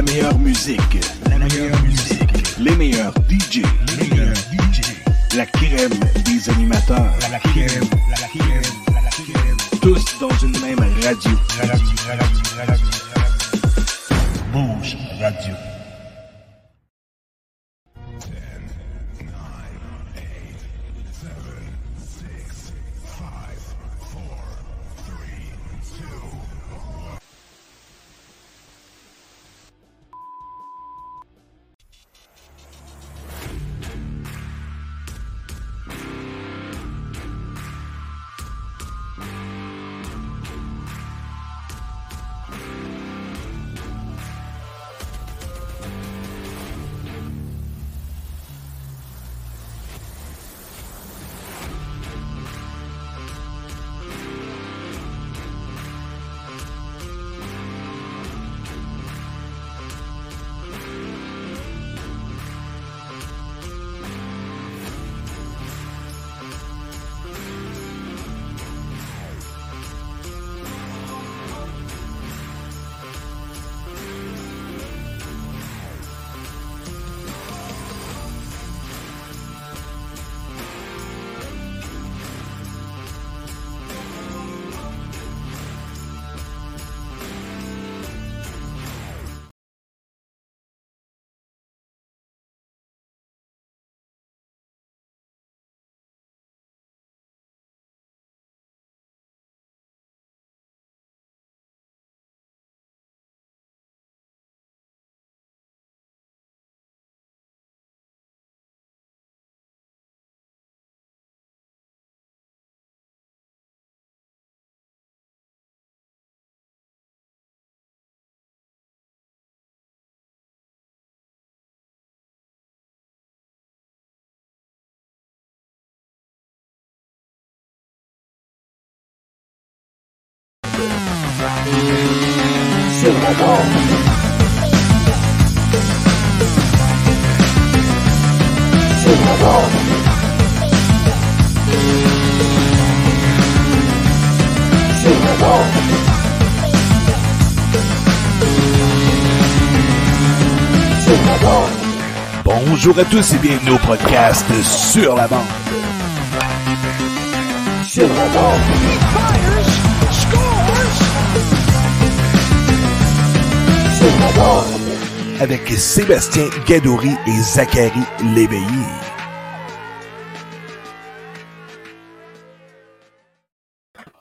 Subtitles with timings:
[0.00, 0.98] La meilleure musique.
[1.28, 2.58] La meilleure musique.
[2.58, 3.60] Les meilleurs DJ.
[3.98, 4.80] Les meilleurs DJ.
[5.36, 5.92] La crème
[6.24, 7.12] des animateurs.
[7.30, 8.62] La crème, la crème,
[8.94, 9.56] la crème.
[9.82, 11.32] Tous dans une même radio.
[11.60, 12.86] Radio, radio, radio.
[14.54, 15.79] Bouge Radio.
[152.44, 155.40] Bonjour à tous et bienvenue au podcast Sur la bande.
[165.40, 168.02] Avec Sébastien Gadouri et Zachary
[168.34, 168.84] Léveillé.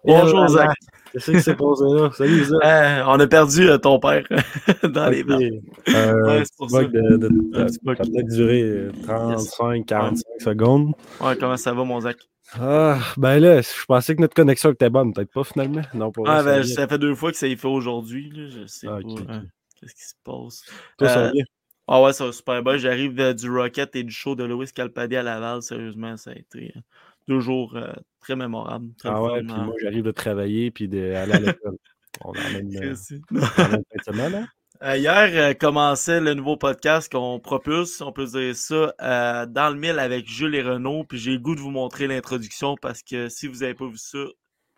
[0.03, 0.67] Bonjour, Zach.
[0.69, 0.77] Zach.
[1.11, 2.09] Qu'est-ce qui s'est passé là?
[2.13, 2.59] Salut, Zach.
[2.63, 4.23] Euh, on a perdu euh, ton père
[4.83, 5.23] dans les.
[5.23, 7.61] Euh, Ouais, c'est pour de, de- de- ça
[7.91, 10.93] a peut-être duré euh, 35, 45 secondes.
[11.19, 12.17] Ouais, comment ça va, mon Zach?
[12.59, 15.81] Ah, ben là, je pensais que notre connexion était bonne, peut-être pas finalement.
[15.93, 18.29] Non, pas Ah, ben, ça ça fait deux fois que ça y fait aujourd'hui.
[18.33, 19.33] là, Je sais Ah, pas.
[19.33, 19.43] hein,
[19.79, 20.63] Qu'est-ce qui se passe?
[20.97, 21.43] Toi, ça Euh, va bien?
[21.87, 22.77] Ah ouais, ça va super bien.
[22.77, 25.61] J'arrive euh, du Rocket et du show de Louis Calpadi à Laval.
[25.63, 26.79] Sérieusement, ça a été euh,
[27.27, 28.93] deux jours euh, très mémorables.
[28.97, 31.77] Très Ah ouais, puis moi j'arrive de travailler puis d'aller à l'école.
[32.23, 32.95] On en même, euh,
[34.07, 34.47] en même hein?
[34.81, 39.69] Euh, hier euh, commençait le nouveau podcast qu'on propulse, on peut dire ça, euh, dans
[39.71, 41.03] le mille avec Jules et Renaud.
[41.03, 43.97] Puis j'ai le goût de vous montrer l'introduction parce que si vous n'avez pas vu
[43.97, 44.19] ça,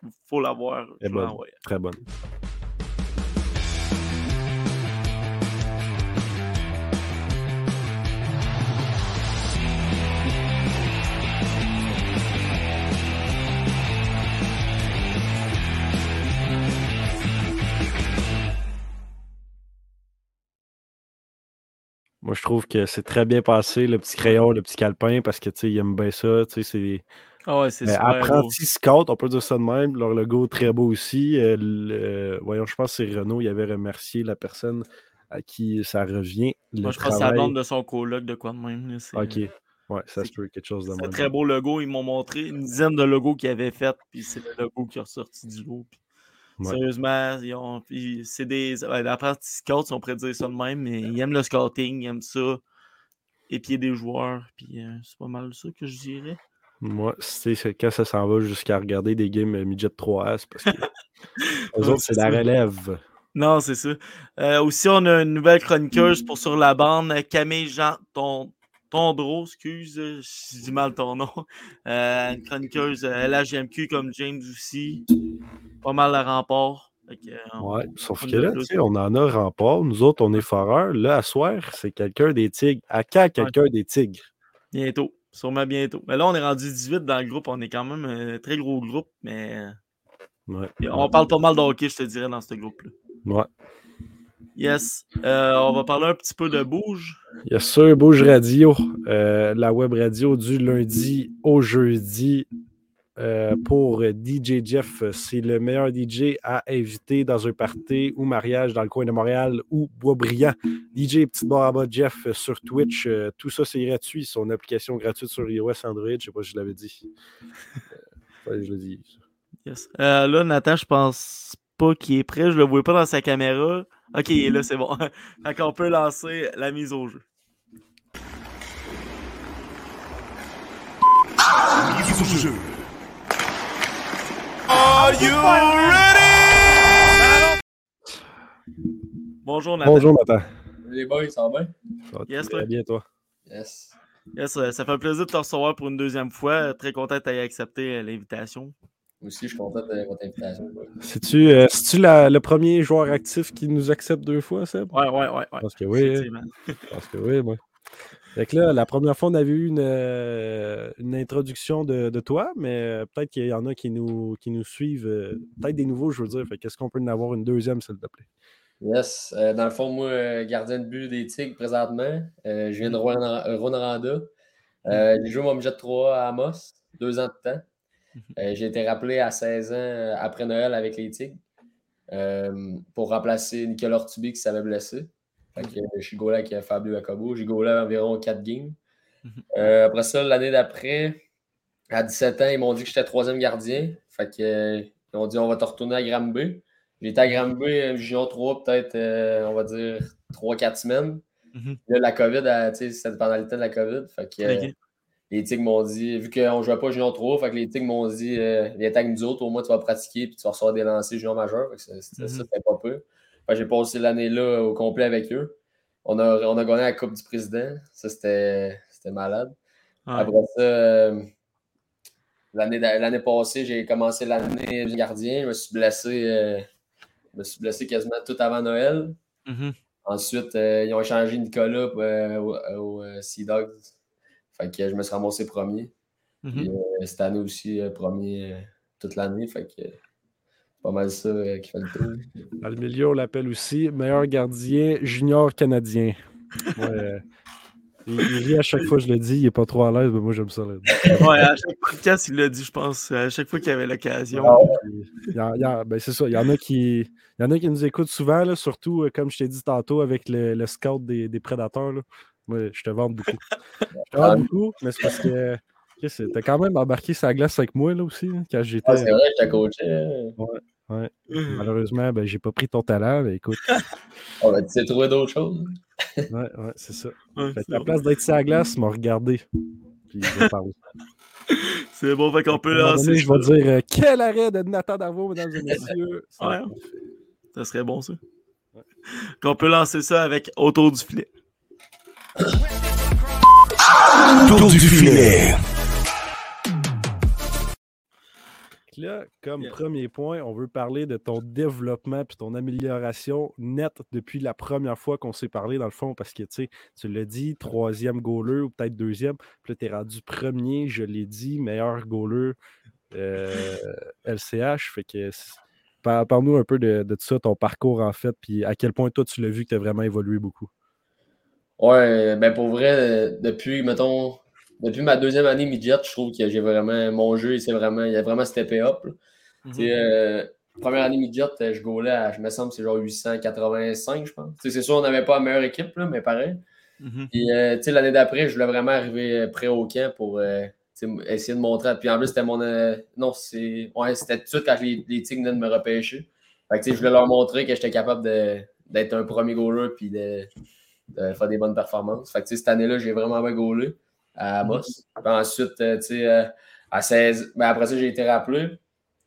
[0.02, 0.88] il faut l'avoir.
[1.02, 1.52] Eh ben, vais l'envoyer.
[1.62, 1.94] Très bonne.
[22.22, 25.40] Moi, je trouve que c'est très bien passé, le petit crayon, le petit calepin, parce
[25.40, 27.04] que, tu sais, ils aiment bien ça, tu sais, c'est...
[27.44, 28.08] Ah ouais, c'est Mais super.
[28.10, 28.14] beau.
[28.16, 29.96] apprenti scout, on peut dire ça de même.
[29.96, 31.36] Leur logo très beau aussi.
[31.40, 33.40] Euh, le- voyons, je pense que c'est Renault.
[33.40, 34.84] Il avait remercié la personne
[35.28, 36.54] à qui ça revient.
[36.72, 37.38] Le Moi, je pense que c'est la travail.
[37.38, 38.96] blonde de son coloc de quoi de même.
[39.14, 39.40] Ok.
[39.88, 41.80] Ouais, ça se peut quelque chose de C'est un très beau logo.
[41.80, 44.98] Ils m'ont montré une dizaine de logos qu'ils avaient fait, puis c'est le logo qui
[44.98, 45.84] est ressorti du lot.
[45.90, 45.98] puis
[46.58, 46.70] Ouais.
[46.70, 47.82] Sérieusement, ils ont-
[48.24, 51.32] c'est des ouais, apprentis scouts, si on pourrait dire ça de même, mais ils aiment
[51.32, 52.58] le scouting, ils aiment ça,
[53.50, 56.36] épier des joueurs, puis euh, c'est pas mal ça que je dirais.
[56.80, 60.70] Moi, c'est quand ça s'en va jusqu'à regarder des games euh, midget 3S, parce que
[61.78, 62.98] eux Ouais, autres, c'est la relève.
[63.34, 63.90] Non, c'est ça.
[64.40, 68.52] Euh, aussi, on a une nouvelle chroniqueuse pour sur la bande, Camille Jean ton,
[68.90, 71.30] Tondreau, excuse, je dis mal ton nom.
[71.88, 75.06] Euh, une chroniqueuse LHMQ comme James aussi.
[75.82, 76.12] Pas mal.
[77.08, 78.60] Fait que, euh, Ouais, sauf que là, plus.
[78.60, 79.82] tu sais, on en a rempart.
[79.82, 80.92] Nous autres, on est foreurs.
[80.94, 82.80] Là, à soir, c'est quelqu'un des tigres.
[82.88, 84.20] À quand quelqu'un des tigres?
[84.72, 85.12] Bientôt.
[85.32, 86.02] Sûrement bientôt.
[86.06, 87.48] Mais là, on est rendu 18 dans le groupe.
[87.48, 89.66] On est quand même un très gros groupe, mais
[90.46, 90.68] Ouais.
[90.82, 92.90] euh, on parle pas mal de hockey, je te dirais, dans ce groupe-là.
[93.26, 93.44] Ouais.
[94.56, 95.06] Yes.
[95.24, 97.16] Euh, on va parler un petit peu de bouge.
[97.46, 98.74] Il y a sur Bouge Radio,
[99.06, 102.46] euh, la web radio du lundi au jeudi.
[103.18, 108.72] Euh, pour DJ Jeff, c'est le meilleur DJ à inviter dans un party ou mariage
[108.72, 110.54] dans le coin de Montréal ou Boisbriand.
[110.96, 114.24] DJ Petite bas Jeff euh, sur Twitch, euh, tout ça c'est gratuit.
[114.24, 117.02] Son application gratuite sur iOS, Android, je sais pas si je l'avais dit.
[118.46, 119.00] Euh, ouais, je l'ai dit.
[119.66, 119.88] Yes.
[120.00, 122.50] Euh, là, Nathan, je pense pas qu'il est prêt.
[122.50, 123.84] Je le vois pas dans sa caméra.
[124.16, 124.96] Ok, il est là, c'est bon.
[125.46, 127.22] fait qu'on peut lancer la mise au jeu.
[131.98, 132.71] Mise au jeu.
[139.44, 139.92] Bonjour, Nathan.
[139.92, 140.44] Bonjour Nathan.
[140.88, 141.68] Les boys, ça va bien?
[142.10, 143.04] Ça va Yes, très bien toi.
[143.50, 143.90] Yes.
[144.36, 146.52] Yes, ça fait plaisir de te recevoir pour une deuxième fois.
[146.52, 148.72] Euh, Très content que tu aies accepté euh, l'invitation.
[149.20, 150.70] Moi aussi, je suis content de votre invitation.
[151.00, 151.66] C'est-tu euh,
[152.30, 154.92] le premier joueur actif qui nous accepte deux fois, Seb?
[154.92, 155.28] Ouais, ouais, ouais.
[155.28, 155.44] ouais.
[155.54, 156.16] Je pense que oui.
[156.34, 156.74] hein.
[156.90, 157.56] Pense que oui, moi.
[158.34, 162.20] Fait que là, la première fois, on avait eu une, euh, une introduction de, de
[162.20, 165.06] toi, mais euh, peut-être qu'il y en a qui nous, qui nous suivent.
[165.06, 166.46] euh, peut-être des nouveaux, je veux dire.
[166.48, 168.24] Fait qu'est-ce qu'on peut en avoir une deuxième, s'il te plaît?
[168.80, 169.34] Yes.
[169.36, 172.22] Euh, dans le fond, moi, gardien de but des Tigres présentement.
[172.46, 174.20] Euh, je viens de Rwanda.
[174.88, 177.60] Euh, j'ai joué mon budget 3 à Amos, deux ans de temps.
[178.38, 181.36] Euh, j'ai été rappelé à 16 ans après Noël avec les Tigres
[182.94, 185.06] pour remplacer Nicolas Ortubi qui s'avait blessé.
[185.54, 187.34] Fait que, je suis gaulé avec Fabio Jacobo.
[187.36, 188.72] J'ai gaulé environ 4 games.
[189.24, 189.32] Mhm.
[189.58, 191.22] Euh, après ça, l'année d'après,
[191.90, 193.94] à 17 ans, ils m'ont dit que j'étais troisième gardien.
[194.08, 196.62] Fait que, ils m'ont dit on va te retourner à Granby.
[197.00, 199.98] J'étais à Granby, Junior 3, peut-être, euh, on va dire,
[200.32, 201.20] 3-4 semaines.
[201.54, 201.76] Mhm.
[201.88, 204.08] Là, la COVID, c'était pendant le temps de la COVID.
[204.14, 204.68] Fait que, euh,
[205.32, 207.86] les Tigres m'ont dit, vu qu'on ne jouait pas Junior 3, fait que les Tigres
[207.86, 210.50] m'ont dit, euh, viens avec nous autres, au moins tu vas pratiquer puis tu vas
[210.50, 211.70] recevoir des lancers Junior majeur.
[211.70, 211.78] Mhm.
[211.78, 213.02] ça, c'était pas peu.
[213.48, 215.58] Que j'ai passé l'année là au complet avec eux.
[216.04, 217.76] On a, on a gagné la Coupe du Président.
[217.92, 219.54] Ça, c'était c'était malade.
[220.06, 220.14] Ouais.
[220.14, 221.22] Après ça, euh,
[222.54, 225.42] l'année passée, j'ai commencé l'année gardien.
[225.42, 226.60] Je me suis blessé, euh,
[227.32, 229.14] je me suis blessé quasiment tout avant Noël.
[229.46, 229.72] Mhm.
[230.04, 231.86] Ensuite, euh, ils ont échangé Nicolas
[232.40, 233.78] au, au, Sea Dogs.
[234.60, 235.92] Fait que je me suis ramassé premier.
[236.42, 236.52] Mhm.
[236.52, 238.66] Puis, euh, cette année aussi, premier
[238.98, 239.46] toute l'année.
[239.46, 239.82] Fait que
[240.82, 242.06] pas mal ça euh, qui fait le tour.
[242.60, 246.14] Dans le milieu, on l'appelle aussi meilleur gardien junior canadien.
[246.76, 247.18] Ouais, euh,
[248.06, 249.92] il, il rit à chaque fois que je le dis, il est pas trop à
[249.92, 250.62] l'aise, mais moi j'aime ça.
[250.64, 253.12] Ouais, à chaque podcast, il l'a dit, je pense.
[253.12, 254.44] À chaque fois qu'il y avait l'occasion.
[255.38, 256.26] Ah ben, c'est ça.
[256.26, 259.04] Il y en a qui, il y en a qui nous écoutent souvent, là, surtout,
[259.04, 261.92] euh, comme je t'ai dit tantôt, avec le, le scout des, des prédateurs.
[261.92, 262.02] là.
[262.48, 263.38] Moi, je te vante beaucoup.
[263.80, 265.56] Je te vante beaucoup, mais c'est parce que
[266.32, 268.84] t'as quand même embarqué sa glace avec moi là, aussi, là, quand j'étais.
[268.88, 269.84] Ah, c'est vrai, je t'ai coaché.
[270.88, 271.08] hein.
[271.28, 273.56] Malheureusement, ben, j'ai pas pris ton talent, mais écoute.
[274.42, 275.64] On va essayer de trouver d'autres choses.
[276.16, 277.08] Ouais, ouais, c'est ça.
[277.36, 279.40] Ouais, Fait à la place d'être la glace, m'a regardé.
[280.08, 280.20] Puis.
[281.92, 283.14] C'est bon, fait qu'on peut lancer.
[283.16, 286.24] je vais dire euh, quel arrêt de Nathan Darvaux, mesdames et messieurs.
[286.40, 286.58] Ouais.
[287.54, 288.14] Ça serait bon, ça.
[289.42, 291.28] Qu'on peut lancer ça avec autour du filet.
[294.48, 295.54] Tour du filet.
[298.96, 299.70] Là, comme Yeah.
[299.70, 304.98] premier point, on veut parler de ton développement puis ton amélioration nette depuis la première
[304.98, 308.20] fois qu'on s'est parlé, dans le fond, parce que tu sais, tu l'as dit, troisième
[308.20, 312.52] goaler ou peut-être deuxième, puis là, tu es rendu premier, je l'ai dit, meilleur goaler
[313.14, 313.76] euh,
[314.24, 314.92] LCH.
[314.94, 315.30] Fait que
[316.02, 319.10] parle-nous un peu de, de tout ça, ton parcours en fait, puis à quel point
[319.10, 320.68] toi tu l'as vu que tu as vraiment évolué beaucoup.
[321.78, 324.38] Ouais, ben pour vrai, euh, depuis, mettons,
[324.82, 328.04] depuis ma deuxième année midget, je trouve que j'ai vraiment, mon jeu, il s'est vraiment,
[328.04, 328.98] il a vraiment steppé up.
[329.72, 330.44] sais, euh,
[330.80, 334.54] première année midget, euh, je gaulais à, je me semble, c'est genre 885, je pense.
[334.62, 336.56] C'est sûr, on n'avait pas la meilleure équipe, là, mais pareil.
[337.00, 337.28] Mhm.
[337.30, 340.66] Puis, euh, l'année d'après, je voulais vraiment arriver prêt au camp pour euh,
[341.26, 341.98] essayer de montrer.
[341.98, 342.58] Puis en plus, c'était mon.
[343.16, 343.90] non, c'est.
[343.94, 346.28] Ouais, c'était tout de suite quand les, les Tigres venaient de me repêcher.
[346.70, 348.22] Fait que, je voulais leur montrer que j'étais capable
[348.88, 350.46] d'être un premier goaler puis de,
[351.08, 352.32] de faire des bonnes performances.
[352.32, 353.96] Fait que, cette année-là, j'ai vraiment bien gaulé
[354.36, 354.64] à.
[354.64, 356.44] Puis ensuite, euh, tu sais, euh,
[356.90, 357.52] à 16.
[357.56, 358.70] Ben, après ça, j'ai été rappelé.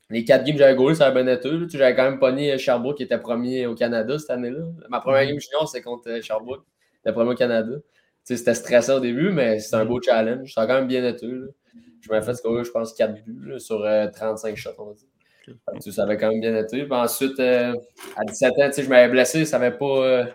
[0.10, 1.50] Les quatre games que j'avais gaulé, ça avait bien été.
[1.70, 4.64] J'avais quand même pogné Sherbrooke qui était premier au Canada cette année-là.
[4.90, 6.66] Ma première game junior, c'était contre euh, Sherbrooke.
[6.98, 7.74] C'était premier au Canada.
[7.76, 7.82] Tu
[8.24, 10.54] sais, C'était stressant au début, mais c'était un beau challenge.
[10.54, 11.28] Ça a quand même bien été.
[11.28, 11.48] là.
[12.02, 14.94] Je m'avais fait scorer, je pense, 4 buts là, sur euh, 35 shots, on va
[14.94, 15.08] dire.
[15.94, 16.84] Ça avait quand même bien été.
[16.84, 17.74] Puis ensuite, euh,
[18.16, 19.86] à 17 ans, tu sais, je m'avais blessé, ça avait pas.
[19.86, 20.26] euh,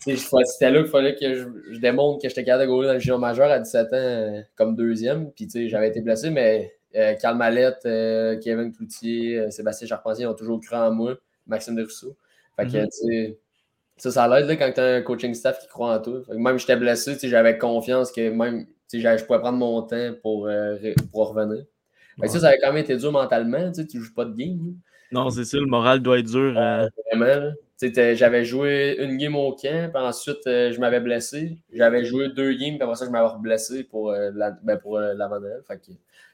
[0.00, 2.98] C'était là qu'il fallait que je, je démontre que j'étais capable de gauler dans le
[2.98, 5.30] junior majeur à 17 ans euh, comme deuxième.
[5.32, 9.86] Puis tu sais, j'avais été blessé, mais euh, Karl Mallette, euh, Kevin Cloutier, euh, Sébastien
[9.86, 12.16] Charpentier ont toujours cru en moi, Maxime Desrousseaux.
[12.56, 13.34] Fait que, Mhm.
[13.98, 16.20] ça, ça l'aide quand tu as un coaching staff qui croit en toi.
[16.26, 20.12] Fait que même si j'étais blessé, j'avais confiance que même je pouvais prendre mon temps
[20.22, 20.48] pour,
[21.12, 21.64] pour revenir.
[22.18, 23.70] Fait que ça, ça avait quand même été dur mentalement.
[23.72, 24.58] Tu joues pas de game.
[24.58, 24.72] là.
[25.12, 26.52] Non, c'est ça, le moral doit être dur.
[26.52, 26.88] Vraiment.
[27.26, 27.52] là.
[27.80, 31.58] J'avais joué une game au camp, puis ensuite euh, je m'avais blessé.
[31.72, 34.98] J'avais joué deux games, puis après ça, je m'avais blessé pour, euh, la, ben, pour
[34.98, 35.14] euh,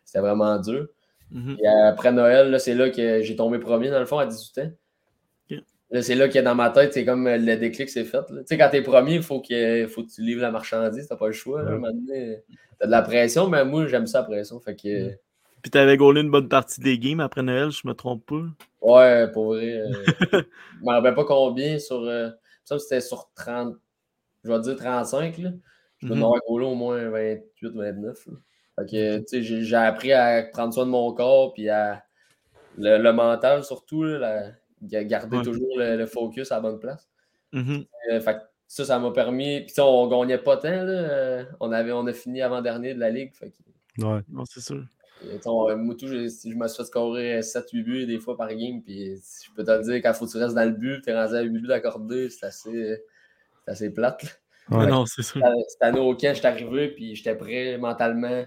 [0.05, 0.89] c'était vraiment dur.
[1.31, 1.57] mhm.
[1.57, 4.71] Puis après Noël, c'est là que j'ai tombé premier, dans le fond, à 18 ans.
[5.51, 5.59] Ok.
[5.91, 8.25] Là, c'est là que dans ma tête, c'est comme euh, le déclic s'est fait.
[8.27, 11.17] Tu sais, quand t'es premier, il faut que, faut que tu livres la marchandise, t'as
[11.17, 11.63] pas le choix.
[11.63, 12.43] moment donné,
[12.79, 14.59] T'as de la pression, mais moi, j'aime ça, la pression.
[14.61, 15.11] Fait que,
[15.65, 18.45] Puis t'avais gaulé une bonne partie des games après Noël, je me trompe pas.
[18.83, 19.79] ouais, pour vrai.
[19.79, 19.89] euh,
[20.79, 22.03] je me rappelle pas combien sur.
[22.03, 22.33] euh, me
[22.67, 23.75] semble que c'était sur 30.
[24.45, 25.51] Je vais dire 35, là.
[26.03, 26.23] Je en Mhm.
[26.23, 28.27] avoir gaulé au moins 28, 29.
[28.27, 28.33] là.
[28.79, 32.05] Fait que, tu sais, j'ai appris à prendre soin de mon corps, puis à.
[32.77, 34.19] Le, le mental, surtout, là,
[34.83, 35.45] la- garder Ouais.
[35.45, 37.09] toujours le, le focus à la bonne place.
[37.55, 37.85] Mhm.
[38.13, 39.63] Euh, fait que ça, ça m'a permis.
[39.63, 40.91] Puis, on gagnait pas tant, là.
[40.93, 43.33] euh, On, avait, on a fini avant-dernier de la ligue.
[43.33, 44.21] Fait que, Ouais.
[44.29, 44.85] Non, c'est sûr.
[45.47, 48.83] On- moi, tout, je, je me suis fait scorer 7-8 buts des fois par game.
[48.83, 51.11] Puis, je peux te le dire, quand faut que tu restes dans le but, tu
[51.11, 52.97] es rendu à 8 buts d'accordé, c'est assez,
[53.65, 54.23] c'est assez plate.
[54.71, 54.79] là.
[54.79, 54.87] Ouais.
[54.87, 55.43] Non, c'est sûr.
[55.69, 58.45] Cette année au camp, j'étais arrivé, puis j'étais prêt mentalement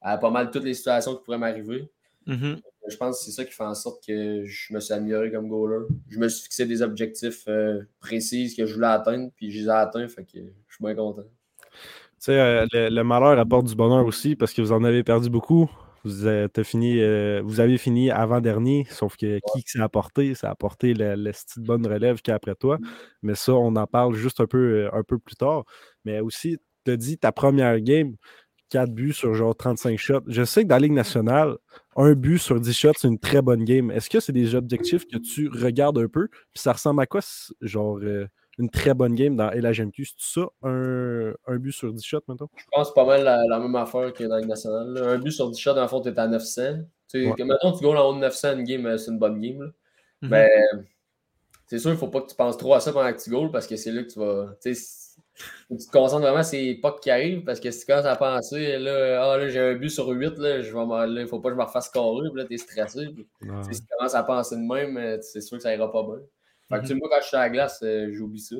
[0.00, 1.90] à pas mal toutes les situations qui pourraient m'arriver.
[2.26, 2.60] Mhm.
[2.88, 5.48] Je pense que c'est ça qui fait en sorte que je me suis amélioré comme
[5.48, 5.86] goaler.
[6.08, 9.66] Je me suis fixé des objectifs euh, précis que je voulais atteindre, puis je les
[9.66, 11.22] ai atteints, fait que je suis bien content.
[11.22, 11.78] Tu
[12.18, 15.28] sais, euh, le, le malheur apporte du bonheur aussi parce que vous en avez perdu
[15.28, 15.68] beaucoup.
[16.06, 19.84] Vous, avez, t'as fini, euh, vous avez fini avant-dernier, sauf que qui que ça a
[19.86, 20.36] apporté?
[20.36, 20.94] Ça a apporté
[21.32, 22.78] style de bonne relève qu'il y a après toi.
[23.22, 25.64] Mais ça, on en parle juste un peu, euh, un peu plus tard.
[26.04, 28.14] Mais aussi, tu as dit ta première game,
[28.70, 30.22] 4 buts sur genre 35 shots.
[30.28, 31.56] Je sais que dans la Ligue nationale,
[31.96, 33.90] un but sur 10 shots, c'est une très bonne game.
[33.90, 36.28] Est-ce que c'est des objectifs que tu regardes un peu?
[36.28, 37.20] Puis ça ressemble à quoi,
[37.62, 40.04] genre, euh, une très bonne game dans LHMQ?
[40.04, 42.48] C'est ça, un, un but sur 10 shots, maintenant?
[42.56, 44.92] Je pense pas mal la, la même affaire que dans nationale.
[44.94, 45.10] là.
[45.10, 46.62] Un but sur 10 shots, dans le fond, tu es à 900.
[47.08, 47.34] Tu sais, Ouais.
[47.36, 49.60] que maintenant, tu goals en haut de 900 une game, euh, c'est une bonne game.
[49.62, 49.68] là.
[50.22, 50.30] Mhm.
[50.30, 50.48] Mais
[51.66, 53.50] c'est sûr, il faut pas que tu penses trop à ça pendant que tu goals
[53.50, 54.54] parce que c'est là que tu vas.
[54.62, 54.72] Tu
[55.76, 58.78] te concentres vraiment sur les pucks qui arrivent parce que si tu commences à penser,
[58.78, 61.54] là, ah, là j'ai un but sur 8, là, je vais il faut pas que
[61.56, 62.00] je me refasse puis
[62.34, 63.08] là, t'es stressé.
[63.08, 63.26] puis,
[63.70, 66.20] si tu commences à penser de même, euh, c'est sûr que ça ira pas bien.
[66.68, 68.56] Fait que, tu sais, moi, quand je suis à la glace, euh, j'oublie ça.